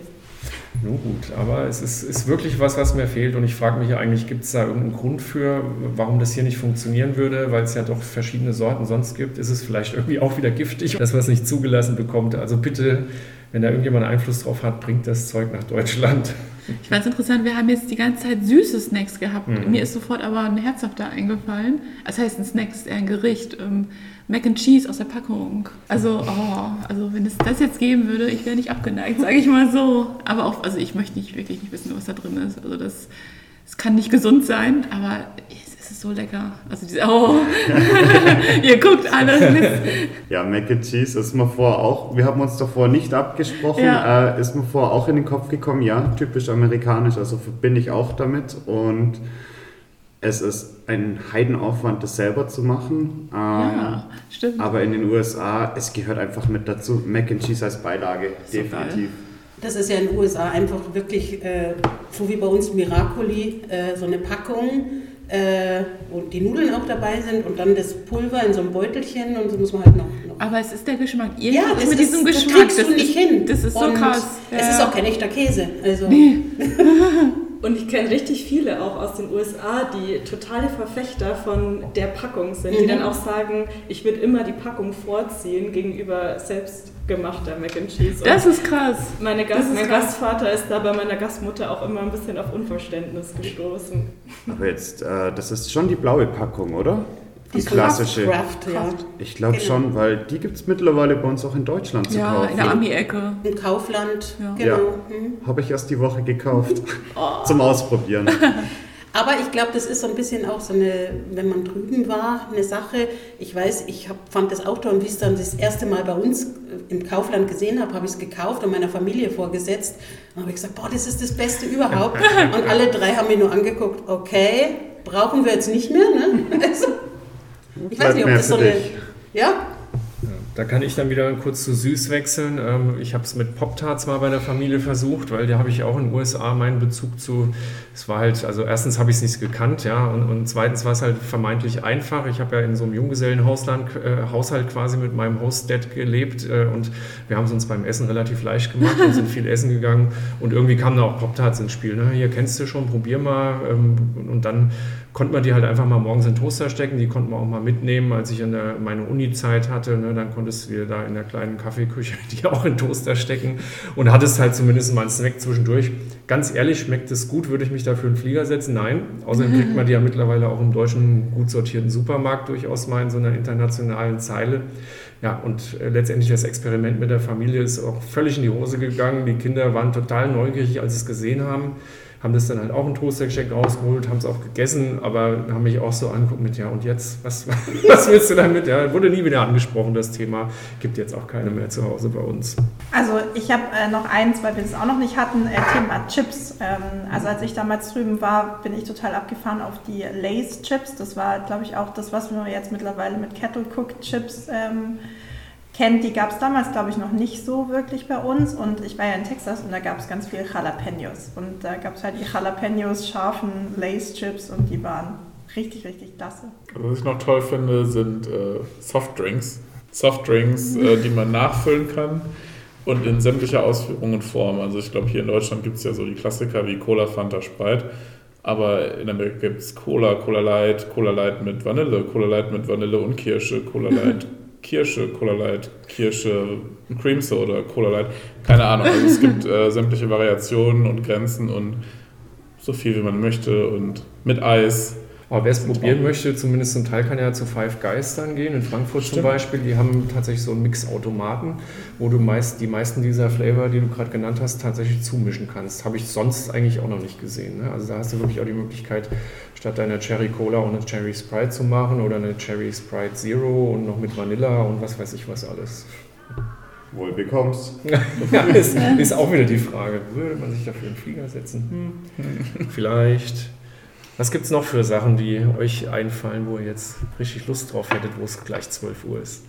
Nun 0.82 0.98
gut, 1.02 1.36
aber 1.36 1.66
es 1.66 1.82
ist, 1.82 2.02
ist 2.04 2.28
wirklich 2.28 2.58
was, 2.60 2.76
was 2.78 2.94
mir 2.94 3.06
fehlt 3.06 3.34
und 3.34 3.44
ich 3.44 3.54
frage 3.54 3.78
mich 3.78 3.90
ja 3.90 3.98
eigentlich, 3.98 4.26
gibt 4.26 4.44
es 4.44 4.52
da 4.52 4.64
irgendeinen 4.64 4.92
Grund 4.92 5.20
für, 5.20 5.64
warum 5.96 6.18
das 6.20 6.32
hier 6.32 6.44
nicht 6.44 6.56
funktionieren 6.58 7.16
würde, 7.16 7.50
weil 7.50 7.64
es 7.64 7.74
ja 7.74 7.82
doch 7.82 8.00
verschiedene 8.00 8.52
Sorten 8.52 8.86
sonst 8.86 9.14
gibt. 9.14 9.36
Ist 9.36 9.50
es 9.50 9.62
vielleicht 9.62 9.94
irgendwie 9.94 10.20
auch 10.20 10.38
wieder 10.38 10.50
giftig, 10.50 10.96
dass 10.96 11.12
man 11.12 11.20
es 11.20 11.28
nicht 11.28 11.46
zugelassen 11.46 11.96
bekommt? 11.96 12.34
Also 12.34 12.56
bitte, 12.56 13.08
wenn 13.52 13.62
da 13.62 13.68
irgendjemand 13.68 14.06
Einfluss 14.06 14.44
drauf 14.44 14.62
hat, 14.62 14.80
bringt 14.80 15.06
das 15.06 15.28
Zeug 15.28 15.52
nach 15.52 15.64
Deutschland. 15.64 16.32
Ich 16.82 16.88
fand 16.88 17.00
es 17.00 17.06
interessant, 17.06 17.44
wir 17.44 17.56
haben 17.56 17.68
jetzt 17.68 17.90
die 17.90 17.96
ganze 17.96 18.28
Zeit 18.28 18.44
süße 18.44 18.78
Snacks 18.80 19.18
gehabt. 19.18 19.48
Mhm. 19.48 19.72
Mir 19.72 19.82
ist 19.82 19.92
sofort 19.92 20.22
aber 20.22 20.40
ein 20.44 20.56
herzhafter 20.56 21.10
eingefallen. 21.10 21.80
Das 22.06 22.18
heißt, 22.18 22.38
ein 22.38 22.44
Snack 22.44 22.70
ist 22.70 22.86
eher 22.86 22.96
ein 22.96 23.06
Gericht. 23.06 23.56
Mac 24.30 24.46
and 24.46 24.56
Cheese 24.56 24.88
aus 24.88 24.98
der 24.98 25.06
Packung. 25.06 25.68
Also, 25.88 26.22
oh, 26.24 26.70
also 26.88 27.12
wenn 27.12 27.26
es 27.26 27.36
das 27.36 27.58
jetzt 27.58 27.80
geben 27.80 28.06
würde, 28.06 28.30
ich 28.30 28.46
wäre 28.46 28.54
nicht 28.54 28.70
abgeneigt, 28.70 29.20
sage 29.20 29.34
ich 29.34 29.46
mal 29.48 29.72
so. 29.72 30.06
Aber 30.24 30.44
auch, 30.44 30.62
also 30.62 30.78
ich 30.78 30.94
möchte 30.94 31.18
nicht 31.18 31.36
wirklich 31.36 31.60
nicht 31.60 31.72
wissen, 31.72 31.92
was 31.96 32.04
da 32.04 32.12
drin 32.12 32.36
ist. 32.36 32.62
Also 32.62 32.76
das, 32.76 33.08
es 33.66 33.76
kann 33.76 33.96
nicht 33.96 34.08
gesund 34.08 34.44
sein, 34.46 34.86
aber 34.92 35.24
es, 35.50 35.90
ist 35.90 36.00
so 36.02 36.12
lecker. 36.12 36.52
Also 36.70 36.86
diese, 36.86 37.00
oh, 37.08 37.40
ihr 38.62 38.78
guckt 38.78 39.12
alles. 39.12 39.42
Ja, 40.28 40.44
Mac 40.44 40.70
and 40.70 40.84
Cheese 40.84 41.18
ist 41.18 41.34
mir 41.34 41.48
vor 41.48 41.80
auch, 41.80 42.16
wir 42.16 42.24
haben 42.24 42.40
uns 42.40 42.56
davor 42.56 42.86
nicht 42.86 43.12
abgesprochen, 43.12 43.82
Ja. 43.82 44.36
äh, 44.36 44.40
ist 44.40 44.54
mir 44.54 44.62
vor 44.62 44.92
auch 44.92 45.08
in 45.08 45.16
den 45.16 45.24
Kopf 45.24 45.48
gekommen, 45.48 45.82
ja, 45.82 46.14
typisch 46.16 46.48
amerikanisch, 46.48 47.16
also 47.16 47.36
verbinde 47.36 47.80
ich 47.80 47.90
auch 47.90 48.12
damit 48.12 48.56
und 48.66 49.14
es 50.22 50.40
ist 50.42 50.74
ein 50.86 51.18
Heidenaufwand, 51.32 52.02
das 52.02 52.16
selber 52.16 52.46
zu 52.48 52.62
machen. 52.62 53.28
Ähm, 53.32 53.38
Ja, 53.38 54.06
stimmt. 54.30 54.60
Aber 54.60 54.82
in 54.82 54.92
den 54.92 55.10
USA, 55.10 55.72
es 55.76 55.92
gehört 55.92 56.18
einfach 56.18 56.46
mit 56.48 56.68
dazu, 56.68 57.02
Mac 57.06 57.30
and 57.30 57.42
Cheese 57.44 57.64
als 57.64 57.82
Beilage, 57.82 58.32
So 58.46 58.58
definitiv. 58.58 59.10
Das 59.62 59.76
ist 59.76 59.90
ja 59.90 59.96
in 59.98 60.08
den 60.08 60.18
USA 60.18 60.50
einfach 60.50 60.80
wirklich, 60.94 61.42
äh, 61.44 61.74
so 62.10 62.28
wie 62.28 62.36
bei 62.36 62.46
uns 62.46 62.72
Miracoli, 62.72 63.60
äh, 63.68 63.94
so 63.96 64.06
eine 64.06 64.18
Packung, 64.18 64.86
äh, 65.28 65.82
wo 66.10 66.20
die 66.22 66.40
Nudeln 66.40 66.74
auch 66.74 66.86
dabei 66.86 67.20
sind 67.20 67.46
und 67.46 67.58
dann 67.58 67.74
das 67.74 67.92
Pulver 67.94 68.44
in 68.44 68.52
so 68.54 68.60
einem 68.60 68.72
Beutelchen 68.72 69.36
und 69.36 69.50
so 69.50 69.58
muss 69.58 69.72
man 69.72 69.84
halt 69.84 69.96
noch. 69.96 70.04
noch 70.26 70.34
Aber 70.40 70.58
es 70.60 70.72
ist 70.72 70.86
der 70.86 70.94
Geschmack. 70.96 71.32
ja, 71.38 71.50
Irgendwas 71.62 71.80
das 71.82 71.90
mit 71.90 72.00
ist, 72.00 72.10
diesem 72.12 72.26
das 72.26 72.34
Geschmack. 72.36 72.56
kriegst 72.62 72.78
du 72.78 72.82
das 72.84 72.90
nicht 72.92 73.10
ist, 73.10 73.18
hin. 73.18 73.46
Das 73.46 73.64
ist 73.64 73.72
so 73.74 73.80
Und 73.84 73.94
krass. 73.94 74.26
Es 74.50 74.60
Ja. 74.62 74.70
ist 74.70 74.80
auch 74.82 74.92
kein 74.92 75.04
echter 75.04 75.28
Käse. 75.28 75.68
Also, 75.84 76.06
Und 77.62 77.76
ich 77.76 77.88
kenne 77.88 78.08
richtig 78.10 78.44
viele 78.44 78.80
auch 78.82 78.96
aus 78.96 79.16
den 79.16 79.30
USA, 79.32 79.84
die 79.92 80.18
totale 80.24 80.68
Verfechter 80.70 81.34
von 81.34 81.84
der 81.94 82.06
Packung 82.06 82.54
sind, 82.54 82.74
die 82.78 82.84
Mhm. 82.84 82.88
dann 82.88 83.02
auch 83.02 83.12
sagen, 83.12 83.66
ich 83.88 84.02
würde 84.04 84.18
immer 84.20 84.44
die 84.44 84.52
Packung 84.52 84.94
vorziehen 84.94 85.70
gegenüber 85.70 86.38
selbstgemachter 86.38 87.58
Mac 87.58 87.76
and 87.76 87.88
Cheese. 87.90 88.24
Das 88.24 88.46
Und 88.46 88.52
ist 88.52 88.64
krass. 88.64 88.96
meine 89.20 89.44
das 89.44 89.56
Gast, 89.58 89.68
ist 89.68 89.74
mein 89.74 89.88
krass. 89.88 90.04
Gastvater 90.04 90.52
ist 90.52 90.64
da 90.70 90.78
bei 90.78 90.92
meiner 90.94 91.16
Gastmutter 91.16 91.70
auch 91.70 91.86
immer 91.86 92.00
ein 92.00 92.10
bisschen 92.10 92.38
auf 92.38 92.52
Unverständnis 92.54 93.34
gestoßen. 93.36 94.06
Aber 94.50 94.66
jetzt, 94.66 95.02
äh, 95.02 95.30
das 95.34 95.50
ist 95.52 95.70
schon 95.70 95.86
die 95.88 95.96
blaue 95.96 96.26
Packung, 96.26 96.72
oder? 96.74 97.04
Die 97.52 97.62
klassische. 97.64 98.26
Kraft, 98.26 98.66
ja. 98.72 98.88
Ich 99.18 99.34
glaube 99.34 99.54
Genau. 99.58 99.64
schon, 99.66 99.94
weil 99.96 100.18
die 100.30 100.38
gibt 100.38 100.56
es 100.56 100.66
mittlerweile 100.68 101.16
bei 101.16 101.28
uns 101.28 101.44
auch 101.44 101.56
in 101.56 101.64
Deutschland 101.64 102.10
zu 102.10 102.18
Ja, 102.18 102.32
kaufen. 102.34 102.50
in 102.50 102.56
der 102.56 102.70
Ami-Ecke. 102.70 103.32
Im 103.42 103.54
Kaufland, 103.56 104.36
Ja. 104.40 104.54
genau. 104.56 104.76
Ja. 104.76 104.78
Mhm. 105.18 105.46
Habe 105.46 105.60
ich 105.60 105.70
erst 105.70 105.90
die 105.90 105.98
Woche 105.98 106.22
gekauft. 106.22 106.80
Oh. 107.16 107.42
Zum 107.44 107.60
Ausprobieren. 107.60 108.28
Aber 109.12 109.32
ich 109.40 109.50
glaube, 109.50 109.70
das 109.74 109.86
ist 109.86 110.02
so 110.02 110.06
ein 110.06 110.14
bisschen 110.14 110.48
auch 110.48 110.60
so 110.60 110.72
eine, 110.72 111.10
wenn 111.32 111.48
man 111.48 111.64
drüben 111.64 112.06
war, 112.06 112.46
eine 112.52 112.62
Sache. 112.62 113.08
Ich 113.40 113.52
weiß, 113.52 113.84
ich 113.88 114.08
hab, 114.08 114.14
fand 114.30 114.52
das 114.52 114.64
auch 114.64 114.78
toll 114.78 114.92
und 114.92 115.00
wie 115.02 115.06
ich 115.06 115.12
es 115.12 115.18
dann 115.18 115.36
das 115.36 115.54
erste 115.54 115.84
Mal 115.86 116.04
bei 116.04 116.12
uns 116.12 116.44
äh, 116.44 116.46
im 116.90 117.02
Kaufland 117.04 117.48
gesehen 117.48 117.80
habe, 117.80 117.92
habe 117.94 118.06
ich 118.06 118.12
es 118.12 118.18
gekauft 118.20 118.62
und 118.62 118.70
meiner 118.70 118.88
Familie 118.88 119.28
vorgesetzt. 119.30 119.96
Und 120.36 120.42
habe 120.42 120.50
ich 120.50 120.54
gesagt, 120.56 120.76
boah, 120.76 120.88
das 120.92 121.08
ist 121.08 121.20
das 121.20 121.32
Beste 121.36 121.66
überhaupt. 121.66 122.18
und 122.54 122.68
alle 122.70 122.86
drei 122.86 123.08
haben 123.16 123.26
mich 123.26 123.38
nur 123.38 123.50
angeguckt, 123.50 124.08
okay, 124.08 124.76
brauchen 125.02 125.44
wir 125.44 125.54
jetzt 125.54 125.68
nicht 125.68 125.90
mehr, 125.90 126.08
ne? 126.10 126.44
Also, 126.62 126.86
ich 127.88 127.98
weiß 127.98 128.14
nicht, 128.14 128.24
ob 128.24 128.30
das 128.30 128.48
so 128.48 128.56
eine... 128.56 128.72
dich. 128.72 128.92
Ja, 129.32 129.66
Da 130.56 130.64
kann 130.64 130.82
ich 130.82 130.96
dann 130.96 131.08
wieder 131.08 131.32
kurz 131.34 131.64
zu 131.64 131.72
süß 131.72 132.10
wechseln. 132.10 132.58
Ähm, 132.58 132.96
Ich 133.00 133.14
habe 133.14 133.24
es 133.24 133.36
mit 133.36 133.54
Pop-Tarts 133.54 134.06
mal 134.06 134.18
bei 134.18 134.28
der 134.28 134.40
Familie 134.40 134.80
versucht, 134.80 135.30
weil 135.30 135.46
da 135.46 135.58
habe 135.58 135.68
ich 135.70 135.84
auch 135.84 135.96
in 135.96 136.06
den 136.06 136.14
USA 136.14 136.54
meinen 136.54 136.80
Bezug 136.80 137.20
zu. 137.20 137.54
Es 137.94 138.08
war 138.08 138.18
halt, 138.18 138.44
also 138.44 138.64
erstens 138.64 138.98
habe 138.98 139.10
ich 139.10 139.16
es 139.16 139.22
nicht 139.22 139.40
gekannt, 139.40 139.84
ja, 139.84 140.06
und, 140.08 140.28
und 140.28 140.46
zweitens 140.48 140.84
war 140.84 140.92
es 140.92 141.02
halt 141.02 141.16
vermeintlich 141.16 141.84
einfach. 141.84 142.26
Ich 142.26 142.40
habe 142.40 142.56
ja 142.56 142.62
in 142.62 142.74
so 142.74 142.84
einem 142.84 142.94
Junggesellenhaushalt 142.94 143.96
äh, 144.04 144.30
Haushalt 144.30 144.68
quasi 144.68 144.96
mit 144.96 145.14
meinem 145.14 145.40
Host-Dad 145.40 145.94
gelebt 145.94 146.46
äh, 146.48 146.66
und 146.66 146.90
wir 147.28 147.36
haben 147.36 147.44
es 147.44 147.52
uns 147.52 147.66
beim 147.66 147.84
Essen 147.84 148.06
relativ 148.08 148.42
leicht 148.42 148.72
gemacht 148.72 149.00
und 149.00 149.14
sind 149.14 149.28
viel 149.28 149.46
essen 149.46 149.70
gegangen 149.70 150.08
und 150.40 150.52
irgendwie 150.52 150.76
kamen 150.76 150.96
da 150.96 151.04
auch 151.04 151.18
Pop-Tarts 151.18 151.60
ins 151.60 151.72
Spiel. 151.72 151.94
Ne? 151.94 152.10
Hier 152.12 152.28
kennst 152.28 152.58
du 152.58 152.66
schon, 152.66 152.86
probier 152.88 153.18
mal. 153.18 153.60
Ähm, 153.70 153.96
und 154.28 154.44
dann 154.44 154.72
konnte 155.12 155.32
man 155.32 155.42
die 155.42 155.52
halt 155.52 155.64
einfach 155.64 155.86
mal 155.86 155.98
morgens 155.98 156.26
in 156.26 156.34
den 156.34 156.40
Toaster 156.40 156.70
stecken, 156.70 156.98
die 156.98 157.08
konnten 157.08 157.30
wir 157.30 157.36
auch 157.36 157.46
mal 157.46 157.60
mitnehmen, 157.60 158.12
als 158.12 158.30
ich 158.30 158.40
in 158.40 158.52
der, 158.52 158.76
meine 158.78 159.04
Uni-Zeit 159.04 159.68
hatte, 159.68 159.96
ne, 159.96 160.14
dann 160.14 160.32
konntest 160.32 160.68
du 160.68 160.74
dir 160.74 160.86
da 160.86 161.04
in 161.04 161.14
der 161.14 161.24
kleinen 161.24 161.56
Kaffeeküche 161.56 162.14
die 162.30 162.46
auch 162.46 162.64
in 162.64 162.72
den 162.72 162.78
Toaster 162.78 163.16
stecken 163.16 163.58
und 163.96 164.12
hattest 164.12 164.38
halt 164.38 164.54
zumindest 164.54 164.94
mal 164.94 165.02
einen 165.02 165.10
Snack 165.10 165.40
zwischendurch. 165.40 165.90
Ganz 166.28 166.54
ehrlich, 166.54 166.80
schmeckt 166.80 167.10
es 167.10 167.28
gut, 167.28 167.48
würde 167.48 167.64
ich 167.64 167.72
mich 167.72 167.82
dafür 167.82 168.10
in 168.10 168.14
den 168.14 168.20
Flieger 168.20 168.46
setzen? 168.46 168.74
Nein. 168.74 169.02
Außerdem 169.26 169.52
kriegt 169.52 169.74
man 169.74 169.86
die 169.86 169.92
ja 169.92 170.00
mittlerweile 170.00 170.48
auch 170.48 170.60
im 170.60 170.72
deutschen 170.72 171.32
gut 171.32 171.50
sortierten 171.50 171.90
Supermarkt 171.90 172.48
durchaus 172.48 172.86
mal 172.86 173.02
in 173.02 173.10
so 173.10 173.18
einer 173.18 173.32
internationalen 173.32 174.20
Zeile. 174.20 174.62
Ja, 175.22 175.38
und 175.44 175.80
äh, 175.80 175.88
letztendlich 175.88 176.30
das 176.30 176.44
Experiment 176.44 177.00
mit 177.00 177.10
der 177.10 177.20
Familie 177.20 177.60
ist 177.62 177.82
auch 177.82 178.00
völlig 178.00 178.36
in 178.36 178.44
die 178.44 178.48
Hose 178.48 178.78
gegangen. 178.78 179.26
Die 179.26 179.34
Kinder 179.34 179.74
waren 179.74 179.92
total 179.92 180.30
neugierig, 180.30 180.80
als 180.80 180.94
sie 180.94 181.00
es 181.00 181.06
gesehen 181.06 181.42
haben 181.42 181.72
haben 182.22 182.34
das 182.34 182.48
dann 182.48 182.58
halt 182.58 182.70
auch 182.70 182.86
in 182.86 182.94
Toaster 182.94 183.24
gesteckt, 183.24 183.50
rausgeholt, 183.50 184.08
haben 184.08 184.18
es 184.18 184.26
auch 184.26 184.42
gegessen, 184.42 184.98
aber 185.02 185.46
haben 185.50 185.62
mich 185.62 185.78
auch 185.78 185.92
so 185.92 186.10
angeguckt 186.10 186.40
mit, 186.40 186.58
ja 186.58 186.68
und 186.68 186.84
jetzt, 186.84 187.24
was, 187.24 187.46
was 187.88 188.08
willst 188.08 188.30
du 188.30 188.34
damit? 188.34 188.66
Ja, 188.66 188.92
wurde 188.92 189.08
nie 189.08 189.24
wieder 189.24 189.40
angesprochen, 189.40 189.94
das 189.94 190.12
Thema. 190.12 190.50
Gibt 190.80 190.98
jetzt 190.98 191.14
auch 191.14 191.26
keine 191.26 191.50
mehr 191.50 191.70
zu 191.70 191.82
Hause 191.82 192.10
bei 192.10 192.20
uns. 192.20 192.56
Also 192.92 193.12
ich 193.34 193.50
habe 193.50 193.62
äh, 193.74 193.90
noch 193.90 194.04
eins, 194.08 194.42
weil 194.42 194.54
wir 194.56 194.62
das 194.62 194.74
auch 194.74 194.84
noch 194.84 194.98
nicht 194.98 195.16
hatten, 195.16 195.46
äh, 195.46 195.60
Thema 195.72 196.06
Chips. 196.08 196.56
Ähm, 196.60 197.10
also 197.10 197.28
als 197.28 197.40
ich 197.40 197.54
damals 197.54 197.94
drüben 197.94 198.20
war, 198.20 198.60
bin 198.62 198.74
ich 198.76 198.84
total 198.84 199.14
abgefahren 199.14 199.62
auf 199.62 199.80
die 199.86 200.04
Lay's 200.20 200.60
Chips. 200.60 200.96
Das 200.96 201.16
war, 201.16 201.40
glaube 201.40 201.64
ich, 201.64 201.76
auch 201.76 201.94
das, 201.94 202.12
was 202.12 202.30
man 202.30 202.46
jetzt 202.50 202.70
mittlerweile 202.70 203.16
mit 203.16 203.34
Kettle 203.34 203.64
Cooked 203.74 204.02
Chips 204.02 204.48
ähm, 204.52 204.98
kennt. 205.80 206.04
Die 206.04 206.12
gab 206.12 206.30
es 206.30 206.38
damals, 206.38 206.72
glaube 206.72 206.90
ich, 206.90 206.98
noch 206.98 207.12
nicht 207.12 207.44
so 207.44 207.70
wirklich 207.70 208.06
bei 208.06 208.18
uns. 208.18 208.54
Und 208.54 208.84
ich 208.84 208.98
war 208.98 209.06
ja 209.06 209.14
in 209.14 209.24
Texas 209.24 209.62
und 209.62 209.72
da 209.72 209.78
gab 209.78 209.98
es 209.98 210.08
ganz 210.08 210.28
viele 210.28 210.44
Jalapenos. 210.44 211.32
Und 211.36 211.64
da 211.64 211.76
gab 211.76 211.96
es 211.96 212.04
halt 212.04 212.16
die 212.20 212.30
Jalapenos, 212.30 213.08
scharfen 213.08 213.50
Lay's 213.76 214.12
Chips 214.14 214.50
und 214.50 214.68
die 214.70 214.82
waren 214.82 215.14
richtig, 215.56 215.86
richtig 215.86 216.16
klasse. 216.18 216.48
Also 216.74 216.90
was 216.90 216.98
ich 216.98 217.04
noch 217.04 217.18
toll 217.18 217.40
finde, 217.40 217.86
sind 217.86 218.26
äh, 218.26 218.60
Softdrinks. 218.80 219.60
Softdrinks, 219.90 220.76
äh, 220.76 220.98
die 220.98 221.08
man 221.08 221.30
nachfüllen 221.32 221.88
kann 221.94 222.20
und 222.84 223.06
in 223.06 223.20
sämtlicher 223.20 223.64
Ausführung 223.64 224.14
und 224.14 224.22
Form. 224.22 224.60
Also 224.60 224.78
ich 224.78 224.92
glaube, 224.92 225.08
hier 225.08 225.22
in 225.22 225.28
Deutschland 225.28 225.62
gibt 225.62 225.76
es 225.76 225.84
ja 225.84 225.94
so 225.94 226.04
die 226.04 226.14
Klassiker 226.14 226.66
wie 226.66 226.78
Cola, 226.78 227.06
Fanta, 227.06 227.40
Sprite. 227.40 227.90
Aber 228.42 228.98
in 228.98 229.08
Amerika 229.08 229.48
gibt 229.48 229.60
es 229.60 229.74
Cola, 229.74 230.14
Cola 230.14 230.40
Light, 230.40 230.88
Cola 230.94 231.10
Light 231.10 231.42
mit 231.42 231.64
Vanille, 231.64 232.04
Cola 232.04 232.26
Light 232.26 232.52
mit 232.52 232.68
Vanille 232.68 232.98
und 232.98 233.16
Kirsche, 233.16 233.60
Cola 233.60 233.90
Light 234.04 234.26
Kirsche, 234.62 235.08
Cola 235.08 235.32
Light, 235.32 235.70
Kirsche, 235.88 236.58
Cream 237.00 237.20
Soda, 237.20 237.62
Cola 237.62 237.90
Light. 237.90 238.06
Keine 238.46 238.64
Ahnung. 238.64 238.86
Also 238.86 239.06
es 239.06 239.20
gibt 239.20 239.44
äh, 239.44 239.70
sämtliche 239.70 240.08
Variationen 240.10 240.86
und 240.86 241.02
Grenzen 241.02 241.48
und 241.48 241.76
so 242.58 242.72
viel 242.72 242.94
wie 242.96 243.02
man 243.02 243.20
möchte 243.20 243.68
und 243.68 244.02
mit 244.24 244.42
Eis. 244.42 244.99
Aber 245.30 245.44
wer 245.44 245.52
es 245.52 245.60
probieren 245.60 246.02
möchte, 246.02 246.34
zumindest 246.34 246.72
zum 246.72 246.84
Teil 246.84 247.04
kann 247.04 247.16
ja 247.16 247.32
zu 247.32 247.46
Five 247.46 247.80
Guys 247.80 248.16
dann 248.16 248.34
gehen. 248.34 248.52
In 248.52 248.62
Frankfurt 248.62 249.04
zum 249.04 249.12
Stimmt. 249.12 249.26
Beispiel, 249.26 249.60
die 249.60 249.76
haben 249.76 250.08
tatsächlich 250.12 250.42
so 250.42 250.50
einen 250.50 250.62
Mixautomaten, 250.62 251.54
wo 252.00 252.08
du 252.08 252.18
meist 252.18 252.60
die 252.60 252.66
meisten 252.66 253.00
dieser 253.00 253.30
Flavor, 253.30 253.68
die 253.68 253.78
du 253.78 253.86
gerade 253.86 254.10
genannt 254.10 254.40
hast, 254.42 254.60
tatsächlich 254.60 255.02
zumischen 255.02 255.48
kannst. 255.52 255.84
Habe 255.84 255.96
ich 255.98 256.08
sonst 256.08 256.50
eigentlich 256.50 256.80
auch 256.80 256.88
noch 256.88 257.00
nicht 257.00 257.20
gesehen. 257.20 257.62
Ne? 257.62 257.70
Also 257.70 257.86
da 257.86 257.98
hast 257.98 258.12
du 258.12 258.18
wirklich 258.18 258.40
auch 258.40 258.44
die 258.44 258.52
Möglichkeit, 258.52 259.08
statt 259.54 259.78
deiner 259.78 260.00
Cherry 260.00 260.30
Cola 260.30 260.58
auch 260.58 260.68
eine 260.68 260.84
Cherry 260.84 261.14
Sprite 261.14 261.50
zu 261.50 261.62
machen 261.62 262.00
oder 262.00 262.16
eine 262.16 262.36
Cherry 262.36 262.72
Sprite 262.72 263.14
Zero 263.14 263.70
und 263.72 263.86
noch 263.86 264.00
mit 264.00 264.16
Vanilla 264.16 264.62
und 264.62 264.82
was 264.82 264.98
weiß 264.98 265.12
ich 265.12 265.28
was 265.28 265.48
alles. 265.48 265.86
Wohl 266.90 267.12
bekommst. 267.12 267.78
ja, 268.32 268.40
ist, 268.46 268.76
ist 268.98 269.12
auch 269.12 269.32
wieder 269.32 269.44
die 269.44 269.58
Frage, 269.58 270.00
würde 270.12 270.34
man 270.34 270.50
sich 270.50 270.64
dafür 270.64 270.88
einen 270.88 270.96
Flieger 270.96 271.28
setzen? 271.28 272.02
Hm. 272.16 272.66
Vielleicht. 272.70 273.48
Was 274.20 274.30
gibt 274.30 274.44
es 274.44 274.50
noch 274.50 274.64
für 274.64 274.84
Sachen, 274.84 275.16
die 275.16 275.46
euch 275.58 275.88
einfallen, 275.88 276.46
wo 276.46 276.58
ihr 276.58 276.66
jetzt 276.66 276.96
richtig 277.18 277.46
Lust 277.46 277.72
drauf 277.72 277.88
hättet, 277.88 278.10
wo 278.18 278.24
es 278.24 278.44
gleich 278.44 278.68
12 278.68 279.06
Uhr 279.06 279.22
ist? 279.22 279.44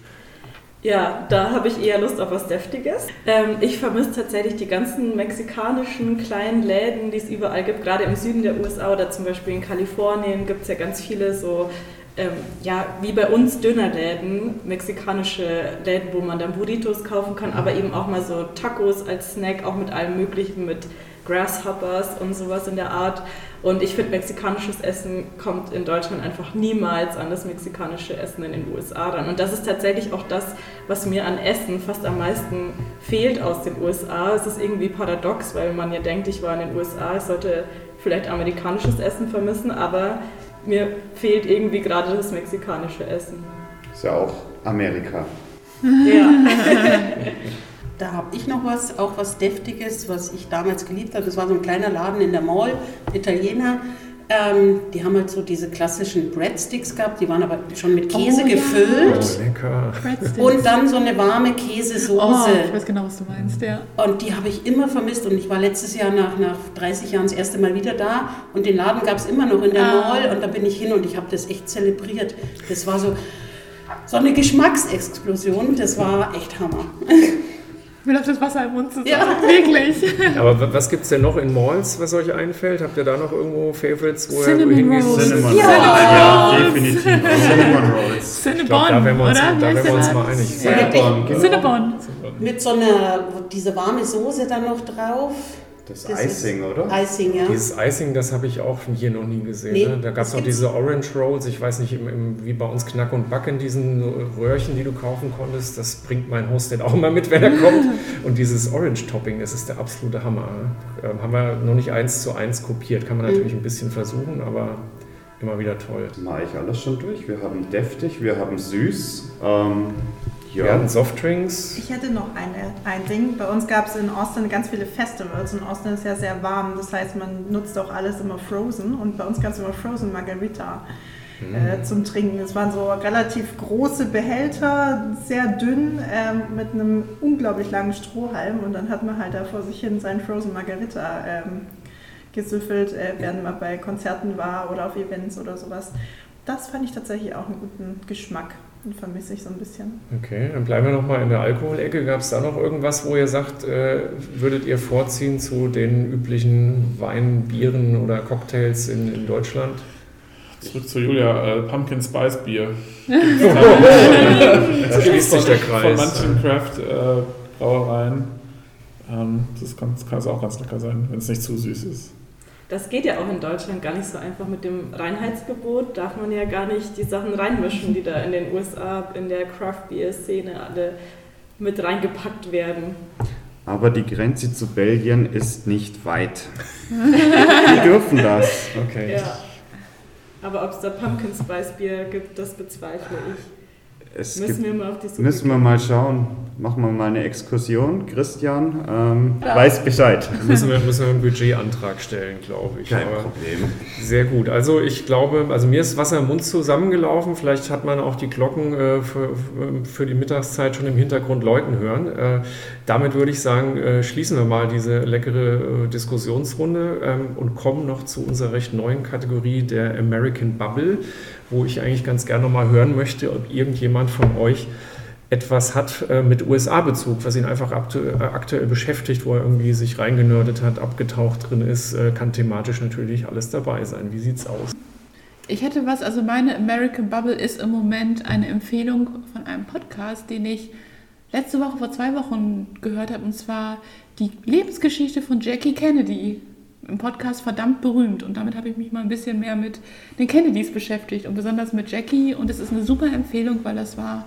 Ja, 0.81 1.27
da 1.27 1.51
habe 1.51 1.67
ich 1.67 1.85
eher 1.85 1.99
Lust 1.99 2.21
auf 2.21 2.31
was 2.31 2.47
Deftiges. 2.47 3.07
Ähm, 3.27 3.57
ich 3.59 3.79
vermisse 3.79 4.13
tatsächlich 4.13 4.55
die 4.55 4.67
ganzen 4.67 5.17
mexikanischen 5.17 6.17
kleinen 6.19 6.63
Läden, 6.63 7.11
die 7.11 7.17
es 7.17 7.29
überall 7.29 7.65
gibt, 7.65 7.83
gerade 7.83 8.05
im 8.05 8.15
Süden 8.15 8.43
der 8.43 8.61
USA 8.61 8.93
oder 8.93 9.11
zum 9.11 9.25
Beispiel 9.25 9.55
in 9.55 9.61
Kalifornien 9.61 10.47
gibt 10.47 10.61
es 10.61 10.69
ja 10.69 10.75
ganz 10.75 11.01
viele 11.01 11.33
so, 11.33 11.69
ähm, 12.15 12.29
ja, 12.63 12.85
wie 13.01 13.11
bei 13.11 13.27
uns 13.27 13.59
Dönerläden, 13.59 14.61
mexikanische 14.63 15.79
Läden, 15.83 16.13
wo 16.13 16.21
man 16.21 16.39
dann 16.39 16.53
Burritos 16.53 17.03
kaufen 17.03 17.35
kann, 17.35 17.51
aber 17.51 17.73
eben 17.73 17.93
auch 17.93 18.07
mal 18.07 18.21
so 18.21 18.43
Tacos 18.55 19.05
als 19.05 19.33
Snack, 19.33 19.65
auch 19.65 19.75
mit 19.75 19.91
allem 19.91 20.15
Möglichen, 20.15 20.65
mit 20.65 20.87
Grasshoppers 21.25 22.19
und 22.19 22.35
sowas 22.35 22.67
in 22.67 22.75
der 22.75 22.91
Art. 22.91 23.21
Und 23.63 23.83
ich 23.83 23.93
finde, 23.93 24.11
mexikanisches 24.11 24.81
Essen 24.81 25.25
kommt 25.37 25.71
in 25.71 25.85
Deutschland 25.85 26.23
einfach 26.23 26.55
niemals 26.55 27.15
an 27.15 27.29
das 27.29 27.45
mexikanische 27.45 28.17
Essen 28.17 28.43
in 28.43 28.53
den 28.53 28.73
USA 28.73 29.09
ran. 29.09 29.29
Und 29.29 29.39
das 29.39 29.53
ist 29.53 29.65
tatsächlich 29.65 30.13
auch 30.13 30.23
das, 30.27 30.45
was 30.87 31.05
mir 31.05 31.25
an 31.25 31.37
Essen 31.37 31.79
fast 31.79 32.05
am 32.05 32.17
meisten 32.17 32.73
fehlt 33.01 33.41
aus 33.41 33.63
den 33.63 33.79
USA. 33.81 34.33
Es 34.33 34.47
ist 34.47 34.59
irgendwie 34.59 34.89
paradox, 34.89 35.53
weil 35.53 35.73
man 35.73 35.93
ja 35.93 35.99
denkt, 35.99 36.27
ich 36.27 36.41
war 36.41 36.59
in 36.59 36.67
den 36.69 36.75
USA, 36.75 37.17
ich 37.17 37.23
sollte 37.23 37.65
vielleicht 37.99 38.27
amerikanisches 38.27 38.99
Essen 38.99 39.27
vermissen, 39.27 39.69
aber 39.69 40.19
mir 40.65 40.95
fehlt 41.13 41.45
irgendwie 41.45 41.81
gerade 41.81 42.15
das 42.15 42.31
mexikanische 42.31 43.05
Essen. 43.05 43.43
Ist 43.93 44.03
ja 44.03 44.13
auch 44.13 44.33
Amerika. 44.63 45.25
Ja. 45.83 46.31
Da 48.01 48.11
habe 48.13 48.35
ich 48.35 48.47
noch 48.47 48.65
was, 48.65 48.97
auch 48.97 49.11
was 49.15 49.37
Deftiges, 49.37 50.09
was 50.09 50.33
ich 50.33 50.47
damals 50.49 50.85
geliebt 50.87 51.13
habe. 51.13 51.23
Das 51.23 51.37
war 51.37 51.47
so 51.47 51.53
ein 51.53 51.61
kleiner 51.61 51.89
Laden 51.91 52.19
in 52.19 52.31
der 52.31 52.41
Mall, 52.41 52.73
Italiener. 53.13 53.79
Ähm, 54.27 54.79
die 54.93 55.03
haben 55.03 55.15
halt 55.15 55.29
so 55.29 55.41
diese 55.43 55.69
klassischen 55.69 56.31
Breadsticks 56.31 56.95
gehabt, 56.95 57.19
die 57.21 57.29
waren 57.29 57.43
aber 57.43 57.59
schon 57.75 57.93
mit 57.93 58.09
Käse 58.09 58.41
Oh, 58.43 58.47
ja. 58.47 58.55
gefüllt. 58.55 59.19
Oh, 59.19 59.43
lecker. 59.43 59.93
Breadsticks. 60.01 60.39
Und 60.39 60.65
dann 60.65 60.87
so 60.87 60.95
eine 60.95 61.15
warme 61.15 61.53
Käsesoße. 61.53 62.19
Oh, 62.49 62.65
ich 62.65 62.73
weiß 62.73 62.85
genau, 62.85 63.03
was 63.05 63.17
du 63.19 63.25
meinst, 63.27 63.61
ja. 63.61 63.81
Und 64.03 64.21
die 64.23 64.33
habe 64.33 64.47
ich 64.47 64.65
immer 64.65 64.87
vermisst. 64.87 65.25
Und 65.27 65.33
ich 65.37 65.47
war 65.47 65.59
letztes 65.59 65.95
Jahr 65.95 66.09
nach, 66.11 66.39
nach 66.39 66.55
30 66.73 67.11
Jahren 67.11 67.23
das 67.25 67.33
erste 67.33 67.59
Mal 67.59 67.75
wieder 67.75 67.93
da. 67.93 68.29
Und 68.53 68.65
den 68.65 68.77
Laden 68.77 69.05
gab 69.05 69.17
es 69.17 69.25
immer 69.27 69.45
noch 69.45 69.61
in 69.61 69.71
der 69.73 69.83
Ah. 69.85 70.09
Mall. 70.09 70.33
Und 70.33 70.41
da 70.41 70.47
bin 70.47 70.65
ich 70.65 70.77
hin 70.81 70.91
und 70.93 71.05
ich 71.05 71.17
habe 71.17 71.27
das 71.29 71.47
echt 71.49 71.69
zelebriert. 71.69 72.33
Das 72.67 72.87
war 72.87 72.97
so, 72.97 73.15
so 74.07 74.17
eine 74.17 74.33
Geschmacksexplosion. 74.33 75.75
Das 75.75 75.97
war 75.99 76.33
echt 76.35 76.59
Hammer. 76.59 76.85
Mir 78.03 78.13
läuft 78.13 78.27
das 78.29 78.41
Wasser 78.41 78.65
im 78.65 78.73
Mund 78.73 78.89
zusammen. 78.89 79.07
Ja. 79.07 79.27
Wirklich. 79.47 80.37
Aber 80.37 80.59
wa- 80.59 80.69
was 80.71 80.89
gibt 80.89 81.03
es 81.03 81.09
denn 81.09 81.21
noch 81.21 81.37
in 81.37 81.53
Malls, 81.53 81.99
was 81.99 82.13
euch 82.15 82.33
einfällt? 82.33 82.81
Habt 82.81 82.97
ihr 82.97 83.03
da 83.03 83.15
noch 83.15 83.31
irgendwo 83.31 83.73
Favorites, 83.73 84.27
wo 84.31 84.39
ihr 84.39 84.45
Cinnamon? 84.45 85.01
Rolls. 85.03 85.27
Cinnamon 85.27 85.55
Ja. 85.57 85.65
Rolls. 85.67 86.11
Ja, 86.11 86.59
definitiv. 86.65 87.03
Cinnamon 87.03 87.91
Rolls. 87.91 88.45
Ich 88.45 88.65
glaube, 88.65 88.85
da 88.89 89.05
wären 89.05 89.17
wir 89.17 89.25
uns, 89.25 89.39
oder? 89.39 89.53
Da 89.59 89.73
wären 89.75 89.85
wir 89.85 89.93
uns 89.93 90.13
mal 90.13 90.25
einig. 90.25 90.57
Cinnabon, 90.57 91.25
genau. 91.27 91.39
Cinnabon. 91.39 91.93
Mit 92.39 92.61
so 92.61 92.69
einer, 92.71 93.19
diese 93.51 93.75
warme 93.75 94.03
Soße 94.03 94.47
dann 94.47 94.65
noch 94.65 94.81
drauf. 94.81 95.33
Das 95.87 96.03
Das 96.03 96.23
Icing, 96.23 96.63
oder? 96.63 96.87
Icing, 96.91 97.35
ja. 97.35 97.45
Dieses 97.47 97.75
Icing, 97.77 98.13
das 98.13 98.31
habe 98.31 98.45
ich 98.47 98.61
auch 98.61 98.79
hier 98.95 99.09
noch 99.11 99.25
nie 99.25 99.41
gesehen. 99.41 99.73
Nee, 99.73 99.87
ne? 99.87 99.97
Da 100.01 100.11
gab 100.11 100.25
es 100.25 100.33
noch 100.33 100.41
diese 100.41 100.71
Orange 100.73 101.09
Rolls, 101.17 101.45
ich 101.47 101.59
weiß 101.59 101.79
nicht, 101.79 101.93
im, 101.93 102.07
im, 102.07 102.45
wie 102.45 102.53
bei 102.53 102.65
uns 102.65 102.85
Knack 102.85 103.11
und 103.13 103.29
Back 103.29 103.47
in 103.47 103.57
diesen 103.57 104.01
Röhrchen, 104.37 104.75
die 104.75 104.83
du 104.83 104.91
kaufen 104.91 105.33
konntest. 105.37 105.77
Das 105.77 105.95
bringt 105.95 106.29
mein 106.29 106.49
Host 106.51 106.71
dann 106.71 106.81
auch 106.81 106.93
immer 106.93 107.09
mit, 107.09 107.31
wenn 107.31 107.41
er 107.43 107.51
kommt. 107.57 107.85
Und 108.23 108.37
dieses 108.37 108.71
Orange 108.71 109.07
Topping, 109.07 109.39
das 109.39 109.53
ist 109.53 109.67
der 109.69 109.79
absolute 109.79 110.23
Hammer. 110.23 110.47
Ähm, 111.03 111.21
haben 111.21 111.33
wir 111.33 111.55
noch 111.55 111.73
nicht 111.73 111.91
eins 111.91 112.21
zu 112.21 112.35
eins 112.35 112.61
kopiert. 112.61 113.07
Kann 113.07 113.17
man 113.17 113.25
Mhm. 113.25 113.31
natürlich 113.33 113.53
ein 113.53 113.63
bisschen 113.63 113.89
versuchen, 113.89 114.41
aber 114.45 114.77
immer 115.41 115.57
wieder 115.57 115.75
toll. 115.79 116.07
Mache 116.23 116.43
ich 116.43 116.55
alles 116.57 116.79
schon 116.79 116.99
durch. 116.99 117.27
Wir 117.27 117.41
haben 117.41 117.67
deftig, 117.71 118.21
wir 118.21 118.37
haben 118.37 118.59
süß. 118.59 119.31
Ähm, 119.43 119.87
ja. 120.53 120.65
Wir 120.65 120.73
hatten 120.73 120.89
Softdrinks. 120.89 121.77
Ich 121.77 121.89
hätte 121.89 122.11
noch 122.11 122.35
eine, 122.35 122.73
ein 122.85 123.05
Ding. 123.07 123.37
Bei 123.37 123.47
uns 123.47 123.67
gab 123.67 123.87
es 123.87 123.95
in 123.95 124.09
Austin 124.09 124.49
ganz 124.49 124.69
viele 124.69 124.85
Festivals 124.85 125.53
und 125.53 125.63
Austin 125.63 125.93
ist 125.93 126.05
ja 126.05 126.15
sehr 126.15 126.41
warm. 126.43 126.73
Das 126.77 126.91
heißt, 126.91 127.15
man 127.15 127.51
nutzt 127.51 127.77
auch 127.77 127.93
alles 127.93 128.19
immer 128.19 128.37
Frozen 128.37 128.95
und 128.95 129.17
bei 129.17 129.25
uns 129.25 129.39
gab 129.41 129.53
es 129.53 129.59
immer 129.59 129.73
Frozen 129.73 130.11
Margarita 130.11 130.83
äh, 131.41 131.81
zum 131.83 132.03
Trinken. 132.03 132.39
Es 132.39 132.53
waren 132.53 132.71
so 132.71 132.91
relativ 132.91 133.57
große 133.57 134.05
Behälter, 134.05 135.15
sehr 135.25 135.47
dünn, 135.47 135.99
ähm, 136.11 136.55
mit 136.55 136.73
einem 136.73 137.03
unglaublich 137.19 137.71
langen 137.71 137.93
Strohhalm 137.93 138.59
und 138.59 138.73
dann 138.73 138.89
hat 138.89 139.03
man 139.03 139.17
halt 139.17 139.33
da 139.33 139.43
vor 139.43 139.63
sich 139.63 139.79
hin 139.79 139.99
seinen 139.99 140.21
Frozen 140.21 140.53
Margarita 140.53 141.25
ähm, 141.27 141.61
gesüffelt, 142.33 142.93
äh, 142.93 143.13
während 143.17 143.43
man 143.43 143.59
bei 143.59 143.77
Konzerten 143.77 144.37
war 144.37 144.71
oder 144.71 144.85
auf 144.85 144.95
Events 144.95 145.39
oder 145.39 145.57
sowas. 145.57 145.91
Das 146.45 146.67
fand 146.67 146.85
ich 146.85 146.91
tatsächlich 146.91 147.35
auch 147.35 147.47
einen 147.47 147.59
guten 147.59 148.01
Geschmack 148.07 148.53
und 148.83 148.95
vermisse 148.95 149.33
ich 149.33 149.43
so 149.43 149.49
ein 149.49 149.57
bisschen. 149.57 149.99
Okay, 150.23 150.49
dann 150.53 150.65
bleiben 150.65 150.87
wir 150.87 150.93
nochmal 150.93 151.21
in 151.21 151.29
der 151.29 151.39
Alkoholecke. 151.41 152.03
Gab 152.05 152.21
es 152.21 152.29
da 152.31 152.41
noch 152.41 152.57
irgendwas, 152.57 153.05
wo 153.05 153.15
ihr 153.15 153.27
sagt, 153.27 153.63
äh, 153.63 154.01
würdet 154.35 154.65
ihr 154.65 154.77
vorziehen 154.77 155.39
zu 155.39 155.67
den 155.67 156.11
üblichen 156.11 156.95
Weinen, 156.99 157.43
Bieren 157.47 157.95
oder 157.97 158.17
Cocktails 158.19 158.89
in, 158.89 159.13
in 159.13 159.27
Deutschland? 159.27 159.75
Zurück 160.61 160.87
zu 160.87 160.99
Julia, 160.99 161.57
äh, 161.57 161.61
Pumpkin 161.63 162.01
Spice 162.01 162.37
Bier. 162.43 162.69
Da 163.07 165.01
schließt 165.01 165.31
sich 165.31 165.45
der 165.45 165.57
Von 165.57 165.79
Kreis. 165.81 165.97
manchen 165.97 166.41
Craft-Brauereien. 166.41 168.23
ähm, 169.09 169.39
das 169.59 169.75
kann, 169.77 169.93
das 169.95 170.07
kann 170.07 170.19
es 170.19 170.27
auch 170.27 170.41
ganz 170.41 170.59
lecker 170.59 170.79
sein, 170.79 171.07
wenn 171.09 171.19
es 171.19 171.27
nicht 171.29 171.41
zu 171.41 171.57
süß 171.57 171.83
ist. 171.85 172.11
Das 172.71 172.87
geht 172.87 173.03
ja 173.03 173.17
auch 173.17 173.29
in 173.29 173.41
Deutschland 173.41 173.81
gar 173.81 173.93
nicht 173.93 174.05
so 174.05 174.17
einfach 174.17 174.47
mit 174.47 174.63
dem 174.63 174.93
Reinheitsgebot. 174.93 175.97
Darf 175.97 176.15
man 176.15 176.31
ja 176.31 176.45
gar 176.45 176.67
nicht 176.67 176.95
die 176.95 177.03
Sachen 177.03 177.33
reinmischen, 177.33 177.93
die 177.93 178.01
da 178.01 178.23
in 178.23 178.31
den 178.31 178.53
USA 178.53 179.11
in 179.13 179.27
der 179.27 179.43
Craft 179.43 179.89
Beer 179.89 180.13
Szene 180.13 180.57
alle 180.57 180.93
mit 181.59 181.83
reingepackt 181.83 182.49
werden. 182.53 182.95
Aber 183.65 183.89
die 183.89 184.05
Grenze 184.05 184.53
zu 184.53 184.67
Belgien 184.67 185.33
ist 185.33 185.67
nicht 185.67 186.05
weit. 186.05 186.43
Die 186.89 187.83
dürfen 187.83 188.17
das. 188.17 188.69
Okay. 188.87 189.15
Ja. 189.15 189.37
Aber 190.41 190.63
ob 190.63 190.71
es 190.71 190.79
da 190.79 190.91
Pumpkin 190.91 191.31
Spice 191.35 191.73
Bier 191.77 192.05
gibt, 192.05 192.39
das 192.39 192.53
bezweifle 192.53 193.17
ich. 193.35 193.60
Es 194.13 194.37
Müssen 194.39 194.55
gibt, 194.55 194.65
wir 194.65 194.73
mal 194.73 194.91
auf 194.91 194.99
die 194.99 195.07
Suche 195.07 195.21
müssen 195.21 195.49
wir 195.49 195.57
mal 195.57 195.79
schauen. 195.79 196.27
Machen 196.57 196.83
wir 196.83 196.91
mal 196.91 197.07
eine 197.07 197.23
Exkursion. 197.23 198.05
Christian 198.05 198.85
ähm, 198.87 199.35
weiß 199.41 199.83
Bescheid. 199.83 200.29
Müssen 200.47 200.69
wir, 200.69 200.79
müssen 200.79 201.05
wir 201.05 201.09
einen 201.13 201.21
Budgetantrag 201.21 201.99
stellen, 202.01 202.37
glaube 202.45 202.81
ich. 202.81 202.89
Kein 202.89 203.07
Aber 203.07 203.23
Problem. 203.23 203.71
Sehr 203.99 204.25
gut. 204.25 204.47
Also 204.47 204.79
ich 204.79 205.05
glaube, 205.05 205.47
also 205.49 205.65
mir 205.65 205.81
ist 205.81 205.97
Wasser 205.97 206.19
im 206.19 206.27
Mund 206.27 206.43
zusammengelaufen. 206.43 207.35
Vielleicht 207.35 207.71
hat 207.71 207.83
man 207.85 207.99
auch 207.99 208.15
die 208.15 208.29
Glocken 208.29 208.73
äh, 208.73 209.01
für, 209.01 209.29
für 209.85 210.05
die 210.05 210.13
Mittagszeit 210.13 210.75
schon 210.75 210.85
im 210.85 210.97
Hintergrund 210.97 211.43
läuten 211.43 211.79
hören. 211.79 212.07
Äh, 212.07 212.41
damit 212.85 213.15
würde 213.15 213.31
ich 213.31 213.39
sagen, 213.39 213.77
äh, 213.77 214.03
schließen 214.03 214.37
wir 214.37 214.45
mal 214.45 214.67
diese 214.67 214.99
leckere 214.99 215.85
äh, 215.85 215.87
Diskussionsrunde 215.87 217.01
ähm, 217.03 217.27
und 217.37 217.55
kommen 217.55 217.87
noch 217.87 218.03
zu 218.03 218.23
unserer 218.23 218.51
recht 218.51 218.73
neuen 218.73 219.01
Kategorie 219.03 219.63
der 219.63 219.97
American 219.97 220.57
Bubble, 220.57 220.99
wo 221.51 221.65
ich 221.65 221.81
eigentlich 221.81 222.03
ganz 222.03 222.25
gerne 222.25 222.49
mal 222.49 222.69
hören 222.69 222.95
möchte, 222.95 223.31
ob 223.31 223.53
irgendjemand 223.53 224.09
von 224.09 224.37
euch 224.37 224.67
etwas 225.29 225.75
hat 225.75 226.05
äh, 226.09 226.21
mit 226.21 226.45
USA-Bezug, 226.45 227.23
was 227.23 227.37
ihn 227.37 227.45
einfach 227.45 227.71
aktu 227.71 227.99
äh, 227.99 228.15
aktuell 228.21 228.65
beschäftigt, 228.65 229.25
wo 229.25 229.35
er 229.35 229.41
irgendwie 229.41 229.71
sich 229.71 229.97
reingenördet 229.97 230.61
hat, 230.61 230.77
abgetaucht 230.79 231.49
drin 231.49 231.61
ist, 231.61 231.93
äh, 231.93 232.11
kann 232.11 232.33
thematisch 232.33 232.81
natürlich 232.81 233.27
alles 233.27 233.49
dabei 233.49 233.85
sein. 233.85 234.11
Wie 234.11 234.19
sieht's 234.19 234.45
aus? 234.45 234.71
Ich 235.47 235.61
hätte 235.61 235.85
was, 235.85 236.01
also 236.01 236.21
meine 236.21 236.55
American 236.55 237.09
Bubble 237.09 237.33
ist 237.33 237.61
im 237.61 237.71
Moment 237.71 238.25
eine 238.25 238.47
Empfehlung 238.47 239.23
von 239.31 239.45
einem 239.45 239.65
Podcast, 239.65 240.29
den 240.29 240.45
ich 240.45 240.71
letzte 241.31 241.59
Woche 241.61 241.77
vor 241.77 241.91
zwei 241.91 242.13
Wochen 242.13 242.67
gehört 242.81 243.11
habe, 243.11 243.23
und 243.23 243.33
zwar 243.33 243.77
die 244.19 244.31
Lebensgeschichte 244.43 245.21
von 245.21 245.39
Jackie 245.39 245.73
Kennedy. 245.73 246.41
Im 246.87 246.97
Podcast 246.97 247.41
verdammt 247.41 247.81
berühmt. 247.81 248.23
Und 248.23 248.37
damit 248.37 248.55
habe 248.55 248.69
ich 248.69 248.77
mich 248.77 248.91
mal 248.91 249.01
ein 249.01 249.09
bisschen 249.09 249.39
mehr 249.39 249.55
mit 249.55 249.79
den 250.19 250.27
Kennedys 250.27 250.71
beschäftigt 250.71 251.25
und 251.25 251.35
besonders 251.35 251.73
mit 251.73 251.91
Jackie. 251.91 252.35
Und 252.35 252.49
es 252.49 252.59
ist 252.59 252.71
eine 252.71 252.83
super 252.83 253.11
Empfehlung, 253.11 253.59
weil 253.63 253.75
das 253.75 253.97
war 253.97 254.25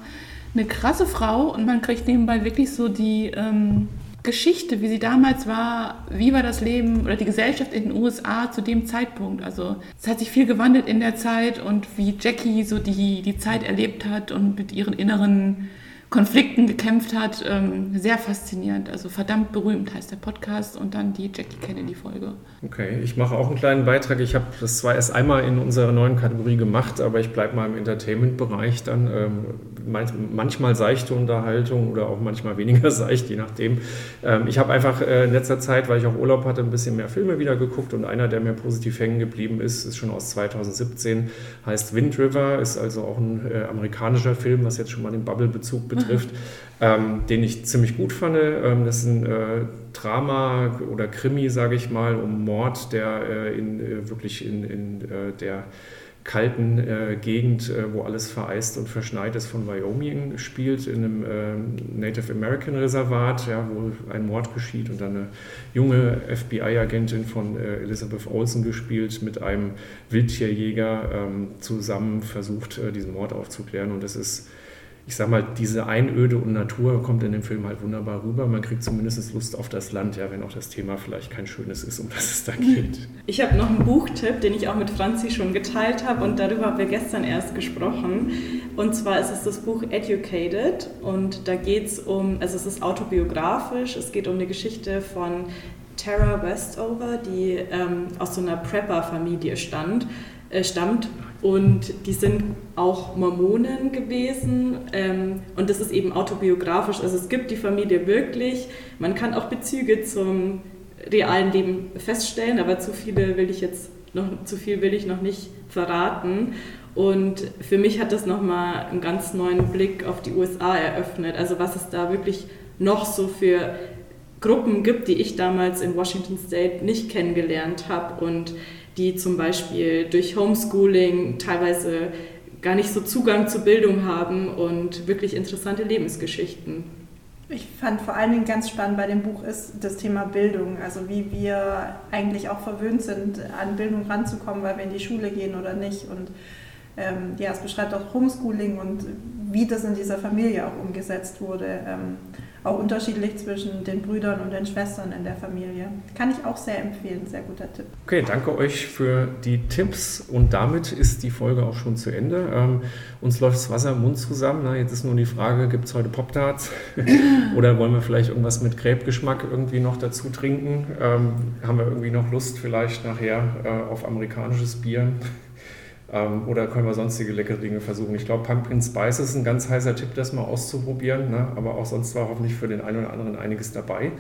eine 0.54 0.64
krasse 0.64 1.06
Frau. 1.06 1.52
Und 1.52 1.66
man 1.66 1.82
kriegt 1.82 2.06
nebenbei 2.06 2.44
wirklich 2.44 2.72
so 2.72 2.88
die 2.88 3.32
ähm, 3.34 3.88
Geschichte, 4.24 4.80
wie 4.80 4.88
sie 4.88 4.98
damals 4.98 5.46
war, 5.46 6.06
wie 6.10 6.32
war 6.32 6.42
das 6.42 6.62
Leben 6.62 7.02
oder 7.02 7.14
die 7.14 7.26
Gesellschaft 7.26 7.74
in 7.74 7.90
den 7.90 7.92
USA 7.92 8.50
zu 8.50 8.62
dem 8.62 8.86
Zeitpunkt. 8.86 9.44
Also 9.44 9.76
es 10.00 10.08
hat 10.08 10.18
sich 10.18 10.30
viel 10.30 10.46
gewandelt 10.46 10.88
in 10.88 11.00
der 11.00 11.14
Zeit 11.14 11.62
und 11.62 11.86
wie 11.98 12.14
Jackie 12.18 12.64
so 12.64 12.78
die, 12.78 13.20
die 13.20 13.36
Zeit 13.36 13.62
erlebt 13.62 14.06
hat 14.06 14.32
und 14.32 14.56
mit 14.56 14.72
ihren 14.72 14.94
inneren 14.94 15.68
Konflikten 16.14 16.68
gekämpft 16.68 17.12
hat. 17.12 17.44
Ähm, 17.44 17.98
sehr 17.98 18.18
faszinierend. 18.18 18.88
Also 18.88 19.08
verdammt 19.08 19.50
berühmt 19.50 19.92
heißt 19.92 20.12
der 20.12 20.16
Podcast 20.16 20.76
und 20.76 20.94
dann 20.94 21.12
die 21.12 21.24
Jackie 21.34 21.56
Kennedy-Folge. 21.60 22.34
Okay, 22.62 23.00
ich 23.02 23.16
mache 23.16 23.34
auch 23.34 23.48
einen 23.48 23.56
kleinen 23.56 23.84
Beitrag. 23.84 24.20
Ich 24.20 24.36
habe 24.36 24.44
das 24.60 24.78
zwar 24.78 24.94
erst 24.94 25.12
einmal 25.12 25.42
in 25.42 25.58
unserer 25.58 25.90
neuen 25.90 26.14
Kategorie 26.14 26.56
gemacht, 26.56 27.00
aber 27.00 27.18
ich 27.18 27.30
bleibe 27.30 27.56
mal 27.56 27.68
im 27.68 27.76
Entertainment-Bereich 27.76 28.84
dann. 28.84 29.08
Ähm, 29.08 29.44
manchmal 29.86 30.74
seichte 30.76 31.14
Unterhaltung 31.14 31.90
oder 31.90 32.08
auch 32.08 32.20
manchmal 32.20 32.56
weniger 32.56 32.90
seicht, 32.92 33.28
je 33.28 33.36
nachdem. 33.36 33.78
Ähm, 34.22 34.46
ich 34.46 34.58
habe 34.58 34.72
einfach 34.72 35.00
äh, 35.00 35.24
in 35.24 35.32
letzter 35.32 35.58
Zeit, 35.58 35.88
weil 35.88 35.98
ich 35.98 36.06
auch 36.06 36.16
Urlaub 36.16 36.44
hatte, 36.44 36.60
ein 36.60 36.70
bisschen 36.70 36.94
mehr 36.94 37.08
Filme 37.08 37.40
wieder 37.40 37.56
geguckt 37.56 37.92
und 37.92 38.04
einer, 38.04 38.28
der 38.28 38.38
mir 38.40 38.52
positiv 38.52 39.00
hängen 39.00 39.18
geblieben 39.18 39.60
ist, 39.60 39.84
ist 39.84 39.96
schon 39.96 40.10
aus 40.10 40.30
2017, 40.30 41.30
heißt 41.66 41.92
Wind 41.92 42.18
River, 42.20 42.60
ist 42.60 42.78
also 42.78 43.02
auch 43.02 43.18
ein 43.18 43.50
äh, 43.50 43.64
amerikanischer 43.64 44.36
Film, 44.36 44.64
was 44.64 44.78
jetzt 44.78 44.92
schon 44.92 45.02
mal 45.02 45.10
den 45.10 45.24
Bubble-Bezug 45.24 45.88
betrifft, 45.88 46.03
mhm. 46.08 46.20
ähm, 46.80 47.20
den 47.28 47.42
ich 47.42 47.64
ziemlich 47.64 47.96
gut 47.96 48.12
fand. 48.12 48.36
Ähm, 48.36 48.84
das 48.84 48.98
ist 48.98 49.06
ein 49.06 49.26
äh, 49.26 49.66
Drama 49.92 50.78
oder 50.90 51.08
Krimi, 51.08 51.48
sage 51.48 51.74
ich 51.74 51.90
mal, 51.90 52.16
um 52.16 52.44
Mord, 52.44 52.92
der 52.92 53.22
äh, 53.28 53.58
in, 53.58 53.80
äh, 53.80 54.08
wirklich 54.10 54.46
in, 54.46 54.64
in 54.64 55.00
äh, 55.02 55.32
der 55.40 55.64
kalten 56.24 56.78
äh, 56.78 57.16
Gegend, 57.20 57.68
äh, 57.68 57.92
wo 57.92 58.02
alles 58.02 58.30
vereist 58.30 58.78
und 58.78 58.88
verschneit 58.88 59.36
ist, 59.36 59.46
von 59.46 59.66
Wyoming 59.66 60.38
spielt, 60.38 60.86
in 60.86 61.04
einem 61.04 61.76
Native 61.98 62.32
American 62.32 62.76
Reservat, 62.76 63.46
ja, 63.46 63.68
wo 63.70 63.92
ein 64.10 64.26
Mord 64.26 64.54
geschieht 64.54 64.88
und 64.88 65.00
dann 65.02 65.10
eine 65.10 65.26
junge 65.74 66.22
FBI-Agentin 66.34 67.26
von 67.26 67.58
Elizabeth 67.58 68.26
Olsen 68.26 68.64
gespielt 68.64 69.20
mit 69.20 69.42
einem 69.42 69.72
Wildtierjäger 70.08 71.10
ähm, 71.12 71.48
zusammen 71.60 72.22
versucht, 72.22 72.80
diesen 72.94 73.12
Mord 73.12 73.34
aufzuklären 73.34 73.92
und 73.92 74.02
das 74.02 74.16
ist 74.16 74.48
ich 75.06 75.16
sag 75.16 75.28
mal, 75.28 75.46
diese 75.58 75.86
Einöde 75.86 76.38
und 76.38 76.54
Natur 76.54 77.02
kommt 77.02 77.22
in 77.22 77.32
dem 77.32 77.42
Film 77.42 77.66
halt 77.66 77.82
wunderbar 77.82 78.24
rüber. 78.24 78.46
Man 78.46 78.62
kriegt 78.62 78.82
zumindest 78.82 79.34
Lust 79.34 79.58
auf 79.58 79.68
das 79.68 79.92
Land, 79.92 80.16
ja, 80.16 80.30
wenn 80.30 80.42
auch 80.42 80.52
das 80.52 80.70
Thema 80.70 80.96
vielleicht 80.96 81.30
kein 81.30 81.46
schönes 81.46 81.84
ist, 81.84 82.00
um 82.00 82.08
das 82.08 82.24
es 82.24 82.44
da 82.44 82.52
geht. 82.52 83.06
Ich 83.26 83.42
habe 83.42 83.54
noch 83.56 83.68
einen 83.68 83.84
Buchtipp, 83.84 84.40
den 84.40 84.54
ich 84.54 84.66
auch 84.66 84.76
mit 84.76 84.88
Franzi 84.88 85.30
schon 85.30 85.52
geteilt 85.52 86.06
habe 86.06 86.24
und 86.24 86.38
darüber 86.38 86.66
haben 86.66 86.78
wir 86.78 86.86
gestern 86.86 87.22
erst 87.22 87.54
gesprochen. 87.54 88.32
Und 88.76 88.94
zwar 88.94 89.20
ist 89.20 89.30
es 89.30 89.42
das 89.42 89.58
Buch 89.58 89.82
Educated 89.90 90.88
und 91.02 91.48
da 91.48 91.56
geht 91.56 91.86
es 91.86 91.98
um, 91.98 92.38
also 92.40 92.56
es 92.56 92.64
ist 92.64 92.82
autobiografisch, 92.82 93.96
es 93.96 94.10
geht 94.10 94.26
um 94.26 94.36
eine 94.36 94.46
Geschichte 94.46 95.02
von 95.02 95.44
Tara 95.98 96.42
Westover, 96.42 97.18
die 97.18 97.52
ähm, 97.52 98.06
aus 98.18 98.34
so 98.34 98.40
einer 98.40 98.56
Prepper-Familie 98.56 99.56
stand, 99.58 100.06
äh, 100.48 100.64
stammt 100.64 101.08
und 101.44 102.06
die 102.06 102.14
sind 102.14 102.42
auch 102.74 103.16
Mormonen 103.16 103.92
gewesen. 103.92 104.78
Ähm, 104.94 105.42
und 105.56 105.68
das 105.68 105.78
ist 105.78 105.92
eben 105.92 106.14
autobiografisch. 106.14 107.02
Also 107.02 107.18
es 107.18 107.28
gibt 107.28 107.50
die 107.50 107.56
Familie 107.56 108.06
wirklich. 108.06 108.68
Man 108.98 109.14
kann 109.14 109.34
auch 109.34 109.50
Bezüge 109.50 110.02
zum 110.04 110.62
realen 111.12 111.52
Leben 111.52 111.90
feststellen, 111.98 112.58
aber 112.58 112.78
zu 112.78 112.94
viele 112.94 113.36
will 113.36 113.50
ich 113.50 113.60
jetzt 113.60 113.90
noch, 114.14 114.24
zu 114.46 114.56
viel 114.56 114.80
will 114.80 114.94
ich 114.94 115.04
noch 115.04 115.20
nicht 115.20 115.50
verraten. 115.68 116.54
Und 116.94 117.42
für 117.60 117.76
mich 117.76 118.00
hat 118.00 118.10
das 118.12 118.24
nochmal 118.24 118.86
einen 118.86 119.02
ganz 119.02 119.34
neuen 119.34 119.66
Blick 119.66 120.06
auf 120.06 120.22
die 120.22 120.32
USA 120.32 120.74
eröffnet. 120.74 121.36
Also 121.36 121.58
was 121.58 121.76
es 121.76 121.90
da 121.90 122.10
wirklich 122.10 122.46
noch 122.78 123.04
so 123.04 123.28
für 123.28 123.74
Gruppen 124.44 124.82
gibt, 124.82 125.08
die 125.08 125.14
ich 125.14 125.36
damals 125.36 125.80
in 125.80 125.96
Washington 125.96 126.38
State 126.38 126.84
nicht 126.84 127.10
kennengelernt 127.10 127.88
habe. 127.88 128.22
Und 128.24 128.54
die 128.96 129.16
zum 129.16 129.36
Beispiel 129.36 130.04
durch 130.08 130.36
Homeschooling 130.36 131.38
teilweise 131.38 132.12
gar 132.62 132.74
nicht 132.74 132.90
so 132.90 133.00
Zugang 133.00 133.48
zur 133.48 133.62
Bildung 133.62 134.04
haben 134.04 134.48
und 134.48 135.06
wirklich 135.06 135.34
interessante 135.34 135.82
Lebensgeschichten. 135.82 136.84
Ich 137.48 137.66
fand 137.78 138.00
vor 138.00 138.14
allen 138.14 138.32
Dingen 138.32 138.44
ganz 138.44 138.70
spannend 138.70 138.96
bei 138.96 139.06
dem 139.06 139.22
Buch 139.22 139.42
ist 139.44 139.74
das 139.82 139.98
Thema 139.98 140.24
Bildung, 140.24 140.78
also 140.82 141.08
wie 141.08 141.30
wir 141.30 141.96
eigentlich 142.10 142.48
auch 142.48 142.60
verwöhnt 142.60 143.02
sind, 143.02 143.38
an 143.60 143.76
Bildung 143.76 144.06
ranzukommen, 144.08 144.62
weil 144.62 144.78
wir 144.78 144.84
in 144.84 144.92
die 144.92 145.00
Schule 145.00 145.30
gehen 145.30 145.54
oder 145.54 145.74
nicht. 145.74 146.08
Und 146.08 146.28
ähm, 146.96 147.34
ja, 147.38 147.52
es 147.52 147.58
beschreibt 147.58 147.92
auch 147.92 148.14
Homeschooling 148.14 148.78
und 148.78 149.04
wie 149.50 149.66
das 149.66 149.84
in 149.84 149.94
dieser 149.94 150.16
Familie 150.16 150.66
auch 150.66 150.82
umgesetzt 150.82 151.40
wurde. 151.40 151.80
Ähm, 151.86 152.16
auch 152.64 152.78
unterschiedlich 152.78 153.36
zwischen 153.36 153.84
den 153.84 154.00
Brüdern 154.00 154.40
und 154.40 154.50
den 154.50 154.64
Schwestern 154.64 155.12
in 155.12 155.22
der 155.22 155.36
Familie. 155.36 155.88
Kann 156.14 156.30
ich 156.30 156.44
auch 156.46 156.56
sehr 156.56 156.80
empfehlen, 156.80 157.26
sehr 157.26 157.42
guter 157.42 157.70
Tipp. 157.70 157.84
Okay, 158.06 158.24
danke 158.26 158.56
euch 158.56 158.86
für 158.86 159.28
die 159.44 159.58
Tipps 159.68 160.20
und 160.20 160.54
damit 160.54 160.90
ist 160.90 161.22
die 161.22 161.30
Folge 161.30 161.62
auch 161.62 161.76
schon 161.76 161.96
zu 161.96 162.10
Ende. 162.10 162.48
Ähm, 162.54 162.80
uns 163.20 163.40
läuft 163.40 163.56
das 163.56 163.70
Wasser 163.70 163.92
im 163.92 164.00
Mund 164.00 164.16
zusammen. 164.16 164.62
Na, 164.64 164.76
jetzt 164.76 164.92
ist 164.92 165.04
nur 165.04 165.14
die 165.14 165.26
Frage, 165.26 165.68
gibt 165.68 165.84
es 165.84 165.94
heute 165.94 166.08
Pop-Tarts 166.08 166.70
oder 167.56 167.78
wollen 167.78 167.92
wir 167.92 168.00
vielleicht 168.00 168.30
irgendwas 168.30 168.62
mit 168.62 168.78
Krebgeschmack 168.78 169.44
irgendwie 169.50 169.80
noch 169.80 169.98
dazu 169.98 170.30
trinken? 170.30 170.86
Ähm, 170.98 171.32
haben 171.66 171.78
wir 171.78 171.84
irgendwie 171.84 172.10
noch 172.10 172.32
Lust 172.32 172.58
vielleicht 172.58 173.04
nachher 173.04 173.56
äh, 173.62 173.68
auf 173.92 174.06
amerikanisches 174.06 174.76
Bier? 174.76 175.12
Ähm, 176.14 176.46
oder 176.46 176.68
können 176.68 176.86
wir 176.86 176.94
sonstige 176.94 177.32
leckere 177.32 177.56
Dinge 177.56 177.80
versuchen? 177.80 178.14
Ich 178.14 178.24
glaube, 178.24 178.44
Pumpkin 178.44 178.80
Spice 178.80 179.18
ist 179.18 179.34
ein 179.34 179.42
ganz 179.42 179.68
heißer 179.68 179.96
Tipp, 179.96 180.14
das 180.14 180.32
mal 180.32 180.42
auszuprobieren. 180.42 181.30
Ne? 181.30 181.48
Aber 181.56 181.74
auch 181.74 181.86
sonst 181.86 182.14
war 182.14 182.28
hoffentlich 182.28 182.54
für 182.54 182.68
den 182.68 182.80
einen 182.80 183.00
oder 183.00 183.12
anderen 183.12 183.36
einiges 183.36 183.72
dabei. 183.72 184.12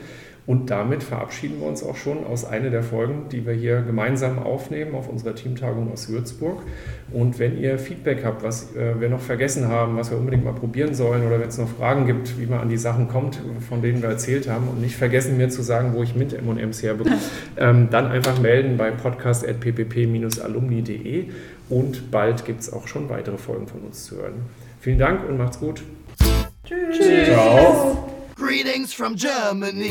Und 0.46 0.70
damit 0.70 1.02
verabschieden 1.02 1.60
wir 1.60 1.66
uns 1.66 1.82
auch 1.82 1.96
schon 1.96 2.26
aus 2.26 2.44
einer 2.44 2.68
der 2.68 2.82
Folgen, 2.82 3.30
die 3.32 3.46
wir 3.46 3.54
hier 3.54 3.80
gemeinsam 3.80 4.38
aufnehmen 4.38 4.94
auf 4.94 5.08
unserer 5.08 5.34
Teamtagung 5.34 5.90
aus 5.90 6.10
Würzburg. 6.10 6.60
Und 7.12 7.38
wenn 7.38 7.56
ihr 7.56 7.78
Feedback 7.78 8.26
habt, 8.26 8.42
was 8.42 8.76
äh, 8.76 9.00
wir 9.00 9.08
noch 9.08 9.20
vergessen 9.20 9.68
haben, 9.68 9.96
was 9.96 10.10
wir 10.10 10.18
unbedingt 10.18 10.44
mal 10.44 10.52
probieren 10.52 10.94
sollen 10.94 11.26
oder 11.26 11.40
wenn 11.40 11.48
es 11.48 11.56
noch 11.56 11.70
Fragen 11.70 12.04
gibt, 12.04 12.38
wie 12.38 12.44
man 12.44 12.60
an 12.60 12.68
die 12.68 12.76
Sachen 12.76 13.08
kommt, 13.08 13.40
von 13.66 13.80
denen 13.80 14.02
wir 14.02 14.10
erzählt 14.10 14.50
haben 14.50 14.68
und 14.68 14.82
nicht 14.82 14.96
vergessen 14.96 15.38
mir 15.38 15.48
zu 15.48 15.62
sagen, 15.62 15.92
wo 15.94 16.02
ich 16.02 16.14
mit 16.14 16.34
M&M's 16.34 16.82
herbekomme, 16.82 17.16
ähm, 17.56 17.88
dann 17.90 18.08
einfach 18.08 18.38
melden 18.38 18.76
bei 18.76 18.90
podcast.ppp-alumni.de 18.90 21.30
und 21.68 22.10
bald 22.10 22.44
gibt 22.44 22.60
es 22.60 22.72
auch 22.72 22.86
schon 22.86 23.08
weitere 23.08 23.38
Folgen 23.38 23.66
von 23.66 23.80
uns 23.80 24.04
zu 24.04 24.16
hören. 24.16 24.42
Vielen 24.80 24.98
Dank 24.98 25.28
und 25.28 25.38
macht's 25.38 25.58
gut. 25.58 25.82
Tschüss. 26.64 26.98
Tschüss. 26.98 27.28
Ciao. 27.28 28.10
Greetings 28.36 28.92
from 28.92 29.16
Germany. 29.16 29.90